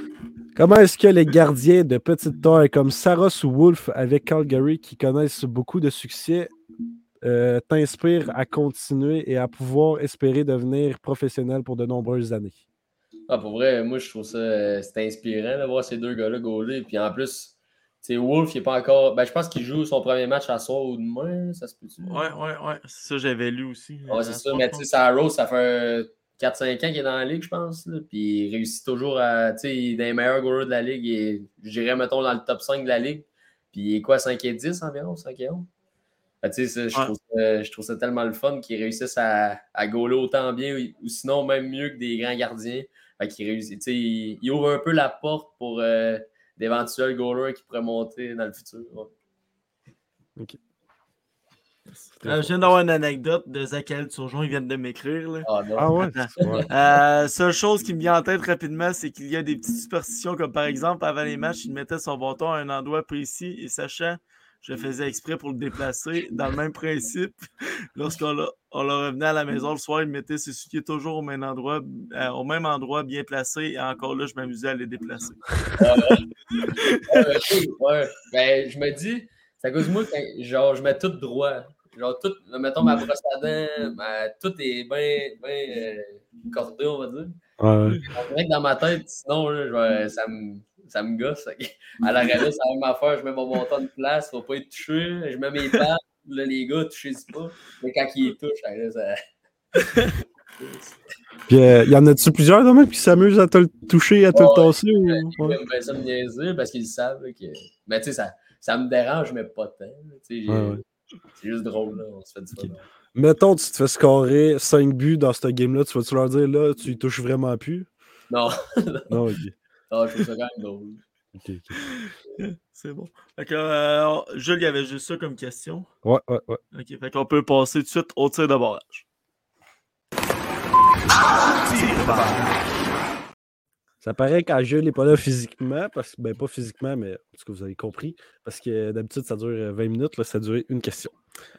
[0.57, 4.97] comment est-ce que les gardiens de petite taille comme Saros ou Wolf avec Calgary qui
[4.97, 6.49] connaissent beaucoup de succès
[7.25, 12.53] euh, t'inspirent à continuer et à pouvoir espérer devenir professionnel pour de nombreuses années?
[13.29, 16.39] Ah, pour vrai, moi, je trouve ça euh, c'est inspirant de voir ces deux gars-là
[16.39, 16.83] gauler.
[16.83, 17.57] Puis en plus,
[18.03, 19.15] tu sais, Wolf, il n'est pas encore.
[19.15, 22.03] Ben, je pense qu'il joue son premier match à soir ou demain, ça se peut-tu?
[22.03, 22.79] Ouais, ouais, ouais.
[22.87, 24.01] C'est ça, j'avais lu aussi.
[24.09, 24.51] Ouais, c'est Euh, ça.
[24.57, 26.07] Mais tu sais, Saros, ça fait
[26.41, 27.87] 4-5 ans qu'il est dans la ligue, je pense.
[27.87, 29.53] là, Puis il réussit toujours à.
[29.53, 31.05] Tu sais, il est dans les meilleurs goalers de la ligue.
[31.05, 33.25] Il est, je dirais, mettons, dans le top 5 de la ligue.
[33.71, 35.65] Puis il est quoi, 5 et 10 environ, 5 et 11?
[36.43, 37.05] Je, Ouais.
[37.05, 40.75] trouve ça, je trouve ça tellement le fun qu'ils réussissent à, à gauler autant bien
[40.77, 42.83] ou, ou sinon même mieux que des grands gardiens.
[43.21, 43.79] Fait qu'ils réussissent.
[43.79, 46.19] Tu sais, il, il ouvre un peu la porte pour euh,
[46.57, 48.81] d'éventuels goalers qui pourraient monter dans le futur.
[48.95, 50.45] ouais.
[52.27, 55.43] Euh, je viens d'avoir une anecdote de Zachary Turgeon, il vient de m'écrire.
[55.49, 55.63] Ah.
[55.77, 56.07] Ah ouais?
[56.15, 56.27] Attends.
[56.51, 56.73] ouais.
[56.73, 59.81] Euh, seule chose qui me vient en tête rapidement, c'est qu'il y a des petites
[59.83, 63.57] superstitions, comme par exemple, avant les matchs, il mettait son bâton à un endroit précis
[63.59, 64.17] et sachant,
[64.61, 66.29] je faisais exprès pour le déplacer.
[66.31, 67.35] Dans le même principe,
[67.97, 71.17] lorsqu'on le, on le revenait à la maison le soir, il mettait ses souliers toujours
[71.17, 71.81] au même endroit,
[72.15, 75.33] euh, au même endroit, bien placé, et encore là, je m'amusais à les déplacer.
[77.11, 78.09] Ouais, ouais.
[78.33, 79.27] Ben, je me dis,
[79.63, 81.65] à cause moi, quand- genre, je mets tout droit.
[81.99, 85.97] Genre, tout, mettons, ma brosse à dents, ma- tout est bien ben, euh,
[86.53, 87.29] cordé, on va dire.
[88.37, 90.57] Ouais, dans ma tête, sinon, là, ça, me,
[90.91, 91.49] ça me gosse.
[92.05, 93.19] À la réalité, c'est la même affaire.
[93.19, 95.31] Je mets mon bâton de place, faut pas être touché.
[95.33, 95.97] Je mets mes pattes.
[96.29, 97.49] Là, les gars, touchez-y pas.
[97.83, 99.15] Mais quand ils touchent, là, ça.
[101.49, 104.43] Puis, euh, y en a-tu plusieurs même qui s'amusent à te le toucher, à te
[104.43, 104.87] Ouais, le tasser?
[104.89, 105.81] Ils Ouais.
[105.81, 107.47] ça me niaiser parce qu'ils savent là, que.
[107.87, 109.87] Mais tu sais, ça, ça me dérange, mais pas tant.
[109.87, 110.15] là.
[110.25, 112.05] C'est juste drôle, là.
[112.13, 112.75] On se fait du fun.
[113.15, 116.73] Mettons, tu te fais scorer 5 buts dans ce game-là, tu vas-tu leur dire là,
[116.75, 117.87] tu y touches vraiment plus?
[118.31, 118.49] Non,
[119.11, 119.35] Non, ok.
[119.91, 120.89] Non, je trouve ça quand même drôle.
[121.33, 122.45] Ok, ok.
[122.73, 123.07] C'est bon.
[123.37, 125.87] Fait que, euh, Jules, il y avait juste ça comme question.
[126.05, 126.57] Ouais, ouais, ouais.
[126.81, 129.07] Ok, fait qu'on peut passer tout de suite au tir de barrage.
[134.01, 137.45] Ça paraît quand Jules n'est pas là physiquement, parce que, ben pas physiquement, mais tout
[137.47, 140.41] cas, vous avez compris, parce que d'habitude, ça dure euh, 20 minutes, là, ça a
[140.41, 141.11] duré une question.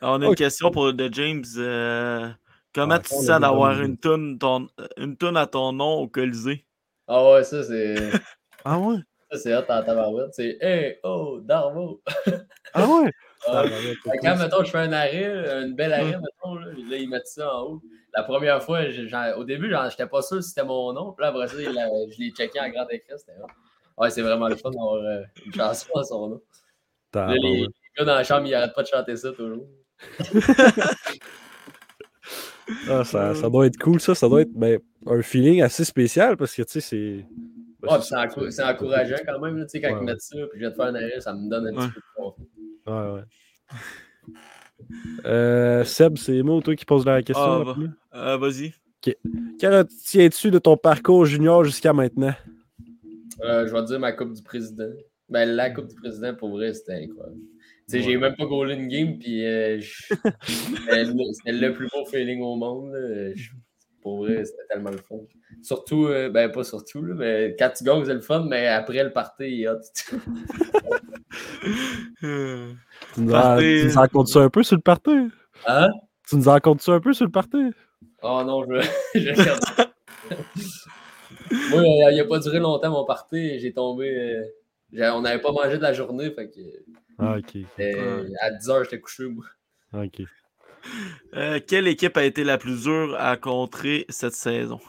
[0.01, 1.43] Alors, on a une question pour de James.
[1.57, 2.27] euh,
[2.73, 4.67] comment Ah, tu sens d'avoir une toune, ton,
[4.97, 6.65] une toune à ton nom au Colisée?
[7.13, 7.95] Ah ouais, ça, c'est.
[8.63, 8.97] Ah ouais?
[9.31, 10.33] Ça, c'est hot en tabarouette.
[10.33, 12.01] C'est Hey, oh, Darvo!
[12.73, 13.11] Ah ouais?
[13.47, 15.25] Ah, Ah, que Quand, mettons, je fais un arrêt,
[15.63, 17.81] une belle arrêt, mettons, là, là, ils mettent ça en haut.
[18.13, 18.81] La première fois,
[19.35, 21.11] au début, j'en- j'étais pas sûr si c'était mon nom.
[21.11, 23.15] Puis là, après ça, je l'ai checké en grand écran.
[23.17, 23.33] C'était.
[23.97, 26.41] Ouais, c'est vraiment le fun d'avoir euh, une chanson à son nom.
[27.13, 27.67] Là, les ouais.
[27.97, 29.67] gars dans la chambre, ils arrêtent pas de chanter ça toujours.
[32.89, 34.13] Ah, ça, ça doit être cool, ça.
[34.15, 37.25] Ça doit être ben, un feeling assez spécial parce que, tu sais, c'est.
[37.81, 40.35] ben, Ouais, c'est encou- encourageant quand même, là, tu sais, quand Ouais, ils mettent ça,
[40.37, 41.87] puis je viens de faire un arrêt, ça me donne un Ouais.
[41.87, 42.47] petit peu de confiance.
[42.87, 43.21] Ouais, ouais.
[45.25, 47.43] Euh, Seb, c'est moi ou toi qui pose la question?
[47.43, 47.75] Ah, va.
[48.33, 48.73] Euh, Vas-y.
[49.59, 52.33] Qu'en retiens-tu de ton parcours junior jusqu'à maintenant?
[53.43, 54.89] Euh, je vais te dire ma Coupe du Président.
[55.31, 57.39] Ben, la Coupe du Président, pour vrai, c'était incroyable.
[57.39, 57.45] Tu
[57.87, 58.03] sais, Ouais.
[58.03, 59.79] j'ai même pas goalé une game, puis euh,
[60.87, 62.91] c'était le- plus beau feeling au monde.
[62.93, 63.31] là.
[64.01, 65.17] Pour vrai, c'était tellement le fun.
[65.61, 69.03] Surtout, euh, ben pas surtout, là, mais quand tu gagnes, c'est le fun, mais après
[69.03, 69.77] le party, il est hot.
[72.23, 72.71] Euh,
[73.13, 75.11] Tu nous, en, tu nous en comptes-tu un peu sur le party?
[75.67, 75.89] Hein?
[76.27, 77.57] Tu nous en comptes-tu un peu sur le party?
[78.23, 78.81] Oh non, je,
[79.19, 79.91] je regarde ça.
[81.69, 83.59] Moi, euh, il n'a pas duré longtemps mon party.
[83.59, 84.07] J'ai tombé.
[84.09, 84.43] euh,
[84.93, 86.59] on n'avait pas mangé de la journée, fait que
[87.17, 87.57] Ah, ok.
[87.79, 89.25] euh, à 10 h, j'étais couché.
[89.25, 89.45] Moi.
[89.93, 90.21] Ah, ok.
[91.35, 94.79] euh, quelle équipe a été la plus dure à contrer cette saison?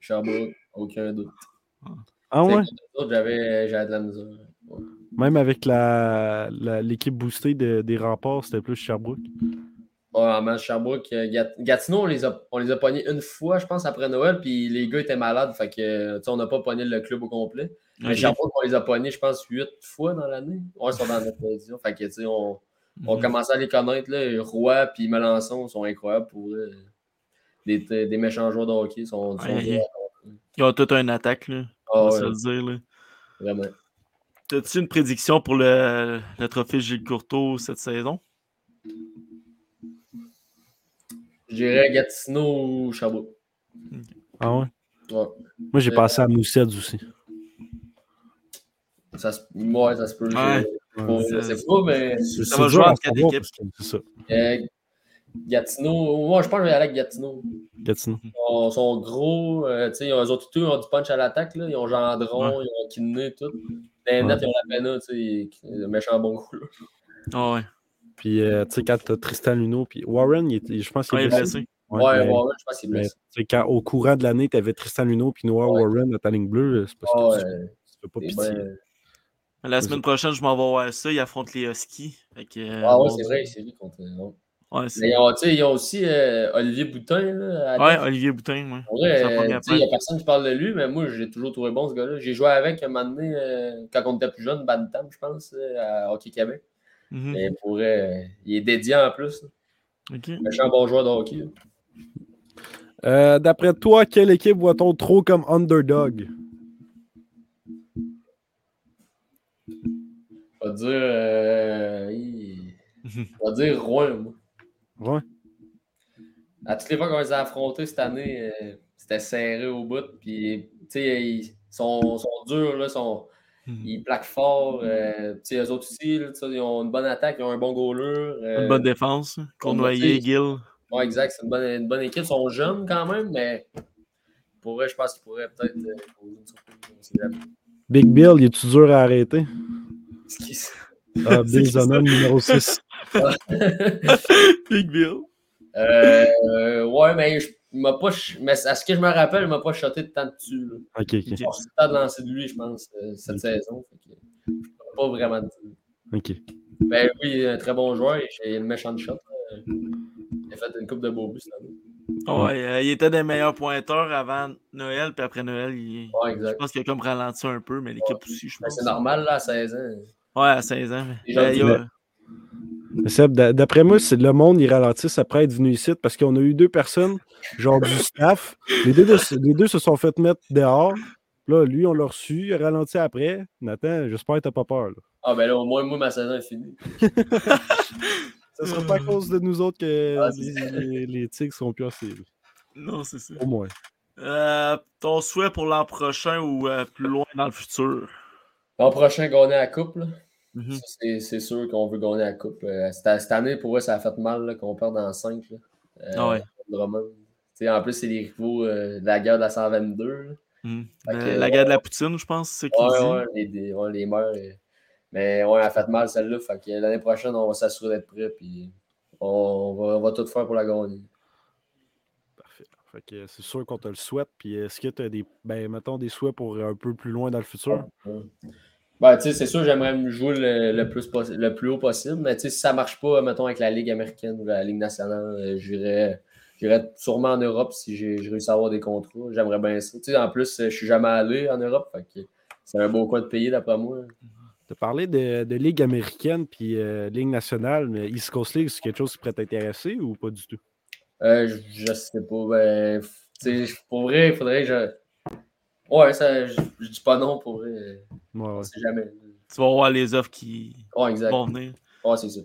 [0.00, 1.28] Sherbrooke, aucun doute.
[2.30, 2.62] Ah ouais?
[3.08, 4.26] J'avais de la misère.
[4.68, 4.80] Ouais.
[5.16, 9.18] Même avec la, la- l'équipe boostée de- des remparts, c'était plus Sherbrooke.
[10.12, 13.20] Ouais, en match Sherbrooke, euh, Gat- Gatineau, on les, a, on les a pognés une
[13.20, 16.36] fois, je pense, après Noël, puis les gars étaient malades, fait que, tu sais, on
[16.36, 17.70] n'a pas pogné le club au complet.
[18.00, 18.14] Mais Ok.
[18.16, 20.60] Sherbrooke, on les a pognés, je pense, huit fois dans l'année.
[20.76, 21.78] Ouais, ils sont dans notre division.
[21.78, 22.60] Fait que, tu sais, on,
[23.06, 23.22] on Mhm.
[23.22, 24.42] commençait à les connaître, là.
[24.42, 26.70] Roy puis Melançon sont incroyables pour eux.
[27.66, 29.80] Des, des méchants joueurs de hockey sont, sont Ouais.
[30.56, 31.64] Ils ont toute une attaque, là.
[31.92, 32.78] Ah On va ouais, se le dire, là.
[33.40, 33.64] vraiment.
[34.48, 38.20] T'as-tu une prédiction pour le, le trophée Gilles Courteau cette saison?
[41.48, 43.28] Je dirais Gatineau ou Sherbrooke.
[44.40, 44.66] Ah ouais?
[45.10, 45.26] Ouais.
[45.72, 46.98] Moi, j'ai Euh, passé à Moussed aussi.
[49.18, 50.28] Ça se, ouais, ça se peut.
[50.34, 50.66] Ouais.
[50.96, 53.44] Je, sais pas, mais C'est Ça va jouer entre quatre équipes.
[53.78, 53.98] C'est ça,
[54.30, 54.58] euh,
[55.46, 57.42] Gatineau, moi je pense que je vais aller avec Gatineau.
[57.78, 58.18] Gatineau.
[58.24, 60.86] Ils sont, sont gros, euh, tu sais, ils ont- eux autres tout, ils ont du
[60.90, 61.68] punch à l'attaque, là.
[61.68, 63.52] ils ont Gendron, ils ont Kidney, tout.
[64.06, 66.56] Les nets, ils ont la pena, tu sais, le méchant bon coup.
[66.56, 66.66] là.
[67.34, 67.60] Ah ouais.
[68.16, 71.28] Puis, euh, tu sais, quand t'as Tristan Luneau, puis Warren, il je pense qu'il est
[71.28, 71.66] blessé.
[71.90, 73.14] Ouais, ouais, mais- ouais, je pense qu'il est mais, blessé.
[73.32, 75.82] tu sais, quand, au courant de l'année, t'avais Tristan Luneau puis Noah Ouais.
[75.82, 78.64] Warren à ta ligne bleue, c'est parce que Ah, tu fais pas c'est pitié.
[79.64, 81.10] La semaine prochaine, je m'en vais voir ça.
[81.10, 82.16] Ils affrontent les Huskies.
[82.36, 83.96] Que, euh, Ah ouais, bon, c'est vrai, c'est lui contre.
[84.70, 87.20] Ouais, c'est- Mais ils ont, tu sais, ils ont aussi euh, Olivier Boutin.
[87.32, 87.98] Là, ouais.
[88.06, 88.70] Olivier Boutin.
[88.70, 88.80] Ouais.
[89.00, 91.08] Vrai, euh, première tu sais, il n'y a personne qui parle de lui, mais moi,
[91.08, 92.18] j'ai toujours trouvé bon ce gars-là.
[92.20, 95.54] J'ai joué avec un moment donné, euh, quand on était plus jeune, Bantam, je pense,
[95.78, 96.62] à Hockey Québec.
[97.10, 97.32] Mhm.
[97.32, 99.42] Mais pour vrai, euh, il est dédié en plus.
[99.42, 99.48] là.
[100.16, 100.28] Ok.
[100.42, 101.42] Méchant bon joueur de hockey.
[103.04, 106.28] Euh, D'après toi, quelle équipe voit-on trop comme underdog?
[110.68, 110.88] On va dire.
[110.90, 112.54] Euh,
[113.44, 114.34] va dire Rouen, moi.
[115.14, 115.20] Ouais.
[116.66, 120.04] À toutes les fois qu'on les a affrontés cette année, euh, c'était serré au bout.
[120.20, 123.26] Puis, tu sais, ils sont, sont durs, là, sont,
[123.66, 123.82] Mhm.
[123.84, 124.80] ils plaquent fort.
[124.82, 127.58] euh, tu sais, eux autres aussi, là, ils ont une bonne attaque, ils ont un
[127.58, 128.02] bon goaler.
[128.42, 129.38] euh, Une bonne défense.
[129.60, 130.56] Cournoyer, tu sais, Gill.
[130.90, 131.32] Ouais, exact.
[131.36, 132.22] C'est une bonne, une bonne équipe.
[132.22, 133.66] Ils sont jeunes quand même, mais
[134.62, 137.12] pour vrai, je pense qu'ils pourraient peut-être euh, causer une surprise.
[137.90, 139.46] Big Bill, il est-tu dur à arrêter?
[140.36, 140.58] Qui-
[141.26, 142.80] Ah, C'est Bill numéro 6.
[144.70, 145.14] Big Bill.
[145.76, 149.42] Euh, ouais, mais je, il m'a pas, ch- mais à ce que je me rappelle,
[149.44, 150.64] il m'a pas shoté de temps dessus.
[150.66, 150.76] Là.
[151.00, 151.38] Ok, ok.
[151.40, 153.84] Le temps de lancer de lui, je pense, euh, cette saison.
[153.90, 154.16] Fait que,
[154.46, 155.50] je peux pas vraiment dire.
[156.14, 156.32] ok.
[156.80, 158.20] Ben oui, un très bon joueur.
[158.44, 159.14] J'ai une méchante shot.
[159.14, 159.56] là.
[159.66, 161.74] Il a fait une coupe de beaux buts cette année.
[162.26, 166.10] Ouais, euh, il était des meilleurs pointeurs avant Noël, puis après Noël, il...
[166.22, 168.76] Ouais, je pense qu'il a comme ralenti un peu, mais l'équipe aussi, je Ben, pense.
[168.78, 169.78] c'est normal, là, à 16 ans.
[170.40, 171.06] Ouais, à 16 ans.
[173.06, 176.40] Seb, d'après moi, c'est le monde, ils ralentissent après être venu ici parce qu'on a
[176.40, 177.18] eu deux personnes,
[177.58, 178.56] genre du staff.
[178.84, 180.94] Les deux, de- les deux se sont fait mettre dehors.
[181.46, 183.44] Là, lui, on l'a reçu, il a ralenti après.
[183.60, 184.88] Nathan, j'espère que t'as pas peur.
[184.88, 184.94] là.
[185.22, 186.76] Ah, ben là, au moins, moi, ma saison est finie.
[188.54, 191.72] Ça sera pas à cause de nous autres que Ah, les, les, les Tigres seront
[191.72, 192.24] plus série.
[192.74, 193.34] Non, c'est ça.
[193.40, 193.68] Au moins.
[194.18, 198.08] Euh, ton souhait pour l'an prochain ou euh, plus loin dans le futur?
[198.80, 199.94] L'an prochain, gagner la coupe.
[199.96, 200.06] Là.
[200.62, 200.72] Mhm.
[200.72, 202.62] Ça, c'est- C'est sûr qu'on veut gagner la coupe.
[202.64, 205.44] Euh, cette, cette année, pour eux, ça a fait mal qu'on perde en 5.
[205.50, 205.56] Là.
[206.00, 206.42] Euh, Ah ouais.
[207.68, 210.22] En plus, c'est les rivaux euh, de la guerre de la 122.
[210.22, 210.32] là.
[210.64, 210.86] Mhm.
[211.04, 213.72] Fait Euh, que, la guerre de la poutine, je pense, c'est ce qu'il Ouais, les,
[213.72, 214.06] ouais, les
[215.12, 216.38] Mais ouais, elle a fait mal celle-là.
[216.40, 218.28] Fait que l'année prochaine, on va s'assurer d'être prêt.
[218.30, 218.70] Puis
[219.20, 221.00] on va, on va tout faire pour la gagner.
[222.36, 222.64] Parfait.
[222.92, 224.28] Fait que c'est sûr qu'on te le souhaite.
[224.38, 227.30] Puis est-ce que tu as des, ben, mettons, des souhaits pour un peu plus loin
[227.30, 227.86] dans le futur?
[229.00, 232.16] Ben, tu sais, c'est sûr, j'aimerais me jouer le, le plus le plus haut possible.
[232.16, 234.78] Mais tu sais, si ça marche pas, mettons, avec la Ligue américaine ou la Ligue
[234.78, 236.22] nationale, euh, j'irais.
[236.60, 239.28] J'irais sûrement en Europe si j'ai réussi à avoir des contrats.
[239.30, 239.96] J'aimerais bien ça.
[239.98, 241.96] Tu sais, en plus, je suis jamais allé en Europe.
[242.64, 243.98] C'est un beau coin de pays d'après moi.
[244.66, 248.70] Tu as parlé de, de Ligue américaine puis euh, Ligue nationale, mais East Coast League,
[248.70, 250.58] c'est quelque chose qui pourrait t'intéresser ou pas du tout?
[251.22, 252.46] Euh, je, je sais pas.
[252.48, 253.02] Ben,
[253.88, 254.90] pour vrai, il faudrait que je.
[255.88, 257.56] Ouais, ça, je, je dis pas non pour.
[257.60, 257.98] Ouais,
[258.34, 258.62] ouais.
[258.64, 259.10] sait jamais.
[259.52, 261.30] Tu vas voir les offres qui Ouais, exact.
[261.30, 261.72] vont venir.
[262.04, 262.40] Ouais, c'est ça.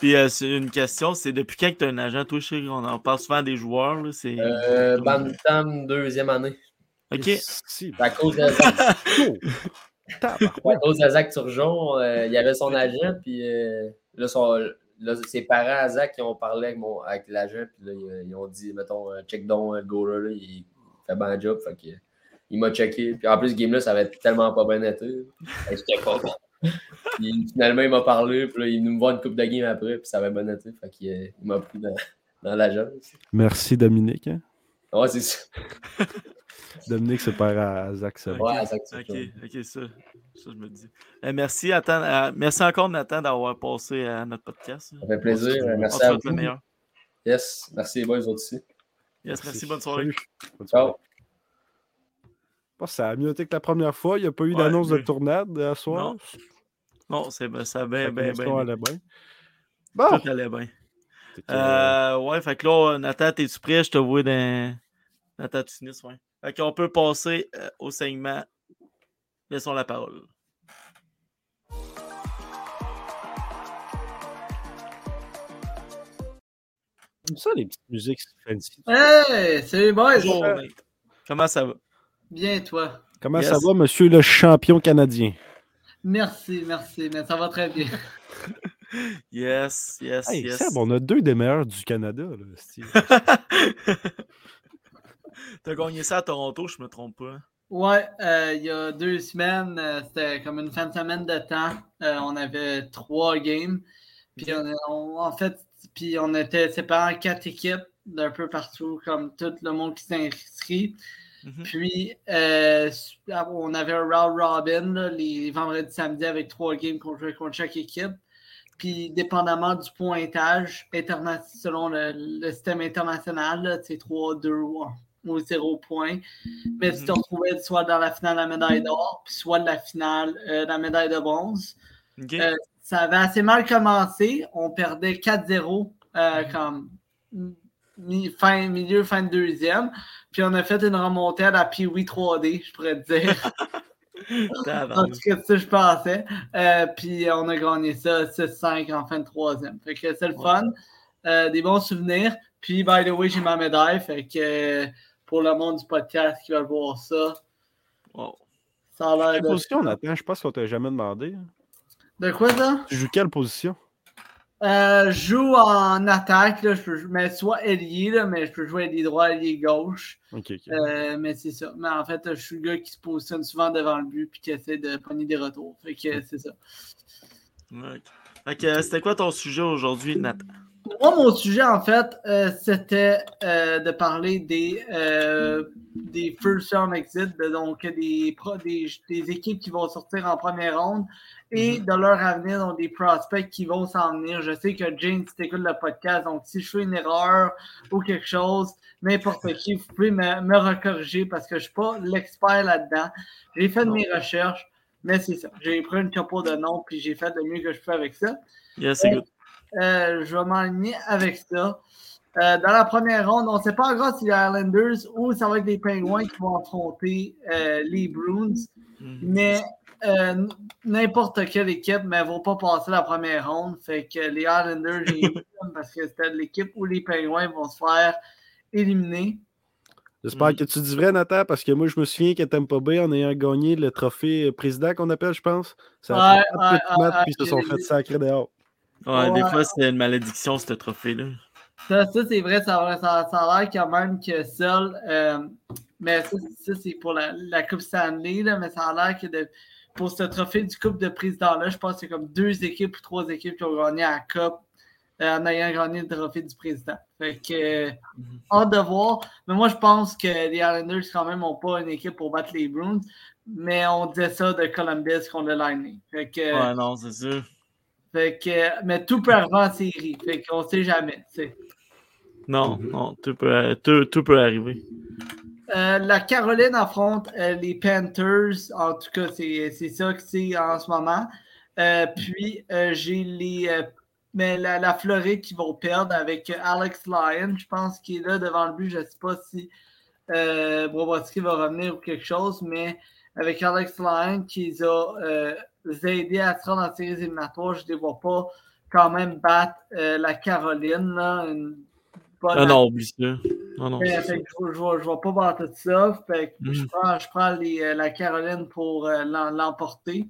[0.00, 2.66] Puis euh, c'est une question, c'est depuis quand que tu as un agent, toi, chez
[2.68, 4.36] on en parle souvent des joueurs, là, c'est...
[4.40, 6.56] Euh, Bantam, deuxième année.
[7.12, 7.28] Ok.
[7.66, 8.96] Si, À cause de Zach!
[10.20, 10.76] Tabarouette.
[10.76, 14.56] à cause de Zach Turgeon, euh, il y avait son agent, puis euh, là, son-
[14.98, 18.28] là, ses parents à Zach, ils ont parlé avec, mon- avec l'agent, puis là, ils,
[18.30, 20.64] ils ont dit, mettons, check donc le goaler, là, il
[21.06, 21.96] fait bien job, fait que,
[22.52, 23.14] il m'a checké.
[23.14, 25.26] Puis en plus, ce game-là, ça avait tellement pas bien été.
[27.16, 29.44] Puis finalement, il m'a parlé, puis là, il est venu me voir une coupe de
[29.44, 30.70] game après, puis ça avait bien été.
[30.80, 31.94] Fait qu'il euh, il m'a pris dans,
[32.42, 33.12] dans l'agence.
[33.32, 34.28] Merci Dominique.
[34.28, 34.40] hein.
[34.92, 35.38] Ouais, c'est ça.
[36.88, 38.16] Dominique, c'est père à Zach.
[38.26, 39.80] Ok, Ouais, Zach Ok, ok, ça.
[40.34, 40.88] Ça, je me dis.
[41.24, 44.94] Euh, merci, Nathan, euh, merci encore, Nathan, d'avoir passé à notre podcast.
[45.00, 45.64] Ça fait plaisir.
[45.66, 46.30] On Merci à le vous.
[46.32, 46.58] meilleur.
[47.26, 48.60] Yes, merci les boys autres aussi.
[49.24, 50.08] Yes, merci, bonne soirée.
[50.58, 50.80] Bonne Ciao.
[50.88, 50.94] soirée.
[51.10, 51.11] Je
[52.90, 54.18] que ça a mieux été que la première fois.
[54.18, 56.14] Il n'y a pas eu Ouais, d'annonce de tournade à soir.
[56.14, 56.16] Non.
[57.10, 58.56] Non, c'est ben, ça bien, bien, bien.
[58.56, 58.98] allait bien.
[59.94, 60.18] Bon.
[60.18, 60.66] Tout allait bien.
[61.34, 63.84] Fait que, Euh, ouais, fait que là, Nathan, t'es-tu prêt?
[63.84, 64.78] Je te vois dans,
[65.50, 66.18] ta tunis, ouais.
[66.42, 68.44] Fait qu'on peut passer euh, au segment.
[69.50, 70.22] Laissons la parole.
[77.28, 78.82] J'aime ça, les petites musiques fancy.
[78.88, 79.92] Hey!
[79.92, 80.84] Bonjour, Nate.
[81.28, 81.74] Comment ça va?
[82.32, 83.02] Bien toi.
[83.20, 83.50] Comment Yes.
[83.50, 85.34] ça va, monsieur le champion canadien?
[86.02, 87.86] Merci, merci, mais ça va très bien.
[89.32, 90.58] Yes, yes, Hey, yes.
[90.58, 92.24] Seb, on a deux des meilleurs du Canada.
[92.24, 92.82] Là, esti.
[95.62, 97.38] T'as gagné ça à Toronto, je me trompe pas.
[97.70, 101.38] Ouais, euh, il y a deux semaines, euh, c'était comme une fin de semaine de
[101.38, 101.72] temps.
[102.02, 103.80] Euh, on avait trois games.
[104.36, 105.58] Puis on, on- en fait,
[105.94, 110.04] puis on était séparés en quatre équipes d'un peu partout, comme tout le monde qui
[110.04, 110.28] s'est
[111.44, 111.62] Mhm.
[111.64, 112.90] Puis euh,
[113.50, 117.76] on avait un round robin là, les vendredis samedi avec trois games jouait contre chaque
[117.76, 118.12] équipe.
[118.78, 124.84] Puis dépendamment du pointage interna- selon le, le système international, là, c'est 3, 2 ou,
[125.24, 126.18] ou 0 points.
[126.80, 127.18] Mais tu te Mhm.
[127.18, 130.62] retrouvais soit dans la finale de la médaille d'or, puis soit de la finale euh,
[130.64, 131.76] de la médaille de bronze.
[132.40, 134.44] Euh, ça avait assez mal commencé.
[134.52, 136.90] On perdait 4-0 euh, comme
[137.96, 139.92] mi- fin, milieu, fin de deuxième.
[140.32, 143.34] Puis on a fait une remontée à la Pee-Wee 3D, je pourrais te dire.
[144.30, 146.24] En tout cas, c'est ça que je pensais.
[146.54, 149.80] Euh, puis on a gagné ça 6-5 en fin de troisième.
[149.80, 150.62] Fait que c'est le fun.
[151.26, 152.34] Euh, des bons souvenirs.
[152.60, 154.00] Puis, by the way, j'ai ma médaille.
[154.00, 154.86] Fait que euh,
[155.26, 157.34] pour le monde du podcast qui va voir ça,
[158.14, 158.36] Wow.
[158.92, 159.48] ça a l'air Quelle de...
[159.48, 160.14] position, Nathan?
[160.14, 161.34] Je pense qu'on t'a jamais demandé.
[162.20, 162.80] De quoi ça?
[162.88, 163.74] Tu joues quelle position?
[164.62, 168.66] Euh, je joue en attaque, là, je peux, mais soit ailier, là, mais je peux
[168.66, 170.20] jouer ailier droit, ailier gauche.
[170.32, 171.74] Euh, mais c'est ça.
[171.76, 174.40] Mais en fait, je suis le gars qui se positionne souvent devant le but puis
[174.40, 175.76] qui essaie de pogner des retours.
[175.82, 176.50] Fait que c'est ça.
[177.72, 178.02] Ok.
[178.44, 180.46] Fait que euh, c'était quoi ton sujet aujourd'hui, Nathan?
[181.00, 185.64] Moi, mon sujet, en fait, euh, c'était euh, de parler des, euh,
[185.94, 190.80] des first round exit, de- donc des, des, des équipes qui vont sortir en première
[190.80, 191.04] ronde
[191.52, 194.42] et de leur avenir, donc des prospects qui vont s'en venir.
[194.42, 197.52] Je sais que James, tu écoutes le podcast, donc si je fais une erreur
[197.92, 198.72] ou quelque chose,
[199.02, 203.08] n'importe qui, vous pouvez me, me recorriger parce que je ne suis pas l'expert là-dedans.
[203.56, 204.66] J'ai fait de mes recherches,
[205.04, 205.50] mais c'est ça.
[205.60, 208.14] J'ai pris une chapeau de nom puis j'ai fait le mieux que je peux avec
[208.14, 208.34] ça.
[208.78, 209.24] Yes, c'est good.
[209.80, 211.80] Euh, je vais m'aligner avec ça.
[212.38, 215.48] Euh, dans la première ronde, on ne sait pas encore si les Islanders ou ça
[215.48, 218.54] va être les Penguins qui vont affronter euh, les Bruins,
[219.00, 219.18] Mhm.
[219.22, 219.60] mais
[220.04, 220.46] euh,
[220.84, 223.76] n'importe quelle équipe ne va pas passer la première ronde.
[223.82, 225.04] Fait que les Islanders,
[225.74, 228.14] parce que c'était l'équipe où les Penguins vont se faire
[228.72, 229.38] éliminer.
[230.24, 230.56] J'espère Mm.
[230.56, 233.12] que tu dis vrai, Nathan, parce que moi, je me souviens qu'à Tampa Bay, en
[233.12, 236.42] ayant gagné le trophée président qu'on appelle, je pense, ça a ouais,
[237.24, 238.48] puis ils se sont fait sacrer dehors.
[239.06, 241.26] Ouais, des fois, c'est une malédiction, ce trophée-là.
[241.88, 244.96] Ça, ça, c'est vrai, ça, ça, ça a l'air quand même que seul.
[245.08, 245.38] euh,
[245.98, 249.26] mais ça, ça, c'est pour la, la Coupe Stanley, là, mais ça a l'air que
[249.26, 249.48] de-
[249.94, 253.00] pour ce trophée du Coupe de Président-là, je pense que c'est comme deux équipes ou
[253.00, 254.60] trois équipes qui ont gagné la Coupe
[255.20, 256.96] euh, en ayant gagné le trophée du Président.
[257.18, 257.52] Fait que,
[257.88, 257.90] euh,
[258.52, 259.20] hâte de voir.
[259.46, 262.50] Mais moi, je pense que les Islanders, quand même, n'ont pas une équipe pour battre
[262.54, 263.00] les Bruins.
[263.46, 265.98] Mais on disait ça de Columbus contre le Lightning.
[266.10, 267.42] Fait que, Ouais, non, c'est sûr.
[268.12, 270.16] Fait que, mais tout peut arriver en série.
[270.24, 271.24] Fait qu'on sait jamais.
[272.48, 274.82] Non, non, tout peut, tout, tout peut arriver.
[275.74, 278.70] Euh, la Caroline affronte euh, les Panthers.
[278.76, 281.26] En tout cas, c'est ça que c'est en ce moment.
[281.78, 283.68] Euh, puis, euh, j'ai les.
[283.68, 283.82] euh,
[284.34, 288.38] mais la, la Floride qui vont perdre avec Alex Lyon, je pense qu'il est là
[288.38, 288.90] devant le but.
[288.90, 289.70] Je ne sais pas si
[290.34, 292.98] euh, Bobrovski va revenir ou quelque chose, mais
[293.36, 295.54] avec Alex Lyon qui a
[296.04, 298.46] aidés à se rendre en séries éliminatoires, je ne les vois pas
[298.90, 301.14] quand même battre euh, la Caroline.
[301.14, 301.76] Là, une
[302.40, 303.36] bonne Ah non, oublie ça.
[303.78, 306.22] Non, fait- fait je ne vais pas battre tout ça.
[306.26, 306.88] Fait que je Mhm.
[306.88, 310.28] prends, je prends les, euh, la Caroline pour euh, l'em- l'emporter.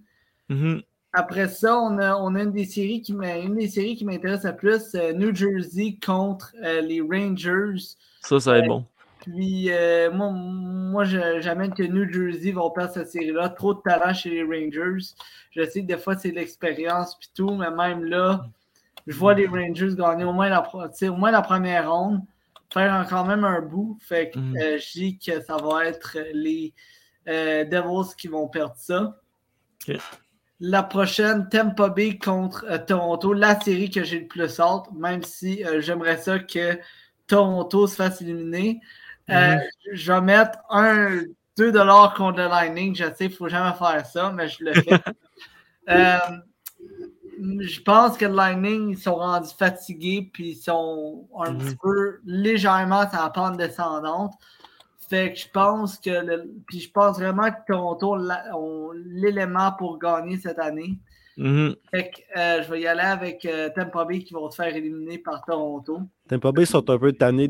[0.49, 0.83] Mhm.
[1.13, 5.35] Après ça, on a, on a une des séries qui m'intéresse le plus, euh, New
[5.35, 7.75] Jersey contre les Rangers.
[8.23, 8.87] Ça, ça va être bon.
[9.23, 13.49] Puis euh, moi, moi j'amène que New Jersey vont perdre cette série-là.
[13.51, 15.15] Trop de talent chez les Rangers.
[15.53, 18.45] Je sais que des fois c'est l'expérience puis tout, mais même là,
[19.07, 22.21] je vois les Rangers gagner au moins la, au moins la première ronde,
[22.73, 23.97] faire quand même un bout.
[24.01, 24.57] Fait que Mhm.
[24.57, 26.75] euh, je dis que ça va être les
[27.29, 29.21] euh, Devils qui vont perdre ça.
[30.59, 35.63] La prochaine Tampa Bay contre Toronto, la série que j'ai le plus hâte, même si
[35.81, 36.79] j'aimerais ça que
[37.27, 38.81] Toronto se fasse éliminer.
[39.33, 39.59] Euh,
[39.93, 41.23] Je vais mettre un
[41.57, 41.73] 2
[42.17, 42.95] contre le Lightning.
[42.95, 44.91] Je sais, il ne faut jamais faire ça, mais je le fais.
[45.89, 46.17] Euh,
[47.61, 51.59] je pense que le Lightning, ils sont rendus fatigués, puis ils sont un Mhm.
[51.59, 54.33] petit peu légèrement sur la pente descendante.
[55.11, 58.17] Fait que je pense que le- puis je pense vraiment que Toronto
[58.95, 60.99] l'élément pour gagner cette année.
[61.39, 61.77] Mhm.
[61.91, 64.75] Fait que euh, je vais y aller avec euh, Tampa Bay qui vont se faire
[64.75, 66.01] éliminer par Toronto.
[66.29, 67.49] Tampa Bay sont un peu tannés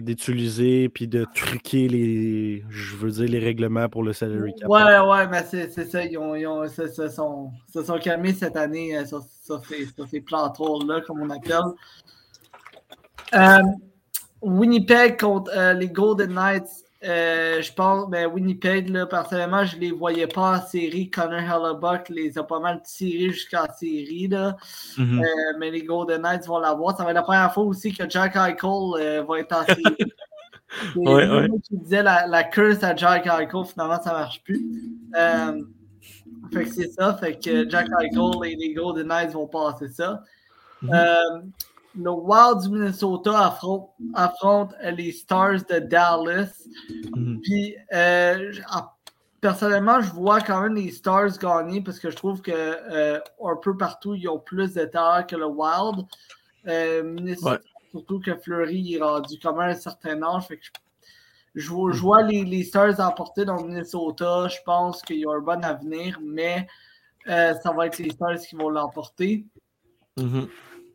[0.00, 4.68] d'utiliser puis de truquer les, je veux dire, les règlements pour le salary cap.
[4.68, 6.04] Ouais, ouais, mais c'est ça.
[6.04, 9.64] Ils, ont, ils ont- se, se sont, se sont calmés cette année euh, sur, sur
[9.66, 10.52] ces, sur ces plans
[10.86, 11.58] là comme on appelle.
[13.34, 13.62] Euh,
[14.40, 16.84] Winnipeg contre les Golden Knights.
[17.04, 21.10] Euh, je pense, ben Winnipeg, là, personnellement, je les voyais pas en série.
[21.10, 24.26] Connor Hellebuck les a pas mal tirés jusqu'en série.
[24.26, 24.56] Là.
[24.96, 25.20] Mhm.
[25.20, 25.24] Euh,
[25.60, 26.96] mais les Golden Knights vont l'avoir.
[26.96, 29.82] Ça va être la première fois aussi que Jack Eichel euh, va être en série.
[30.94, 31.48] Ouais, ouais.
[31.66, 34.92] qui disait la, la curse à Jack Eichel, finalement, ça marche plus.
[35.14, 37.14] Fait que c'est ça.
[37.14, 40.22] Fait que Jack Eichel et les Golden Knights vont passer ça.
[40.82, 40.92] Mhm.
[41.96, 46.52] Le Wild du Minnesota affronte, affronte les Stars de Dallas.
[47.14, 47.40] Mhm.
[47.42, 48.52] Puis, euh,
[49.40, 53.56] personnellement, je vois quand même les Stars gagner parce que je trouve que euh, un
[53.56, 56.06] peu partout, ils ont plus de talent que le Wild.
[56.66, 57.58] Euh, Minnesota, Ouais.
[57.90, 60.46] Surtout que Fleury est rendu quand même un certain âge.
[60.46, 60.66] Fait que
[61.54, 64.46] je, je vois, je vois les, les Stars emporter dans le Minnesota.
[64.48, 66.66] Je pense qu'ils ont un bon avenir, mais
[67.26, 69.46] ça va être les Stars qui vont l'emporter.
[70.18, 70.48] Mhm.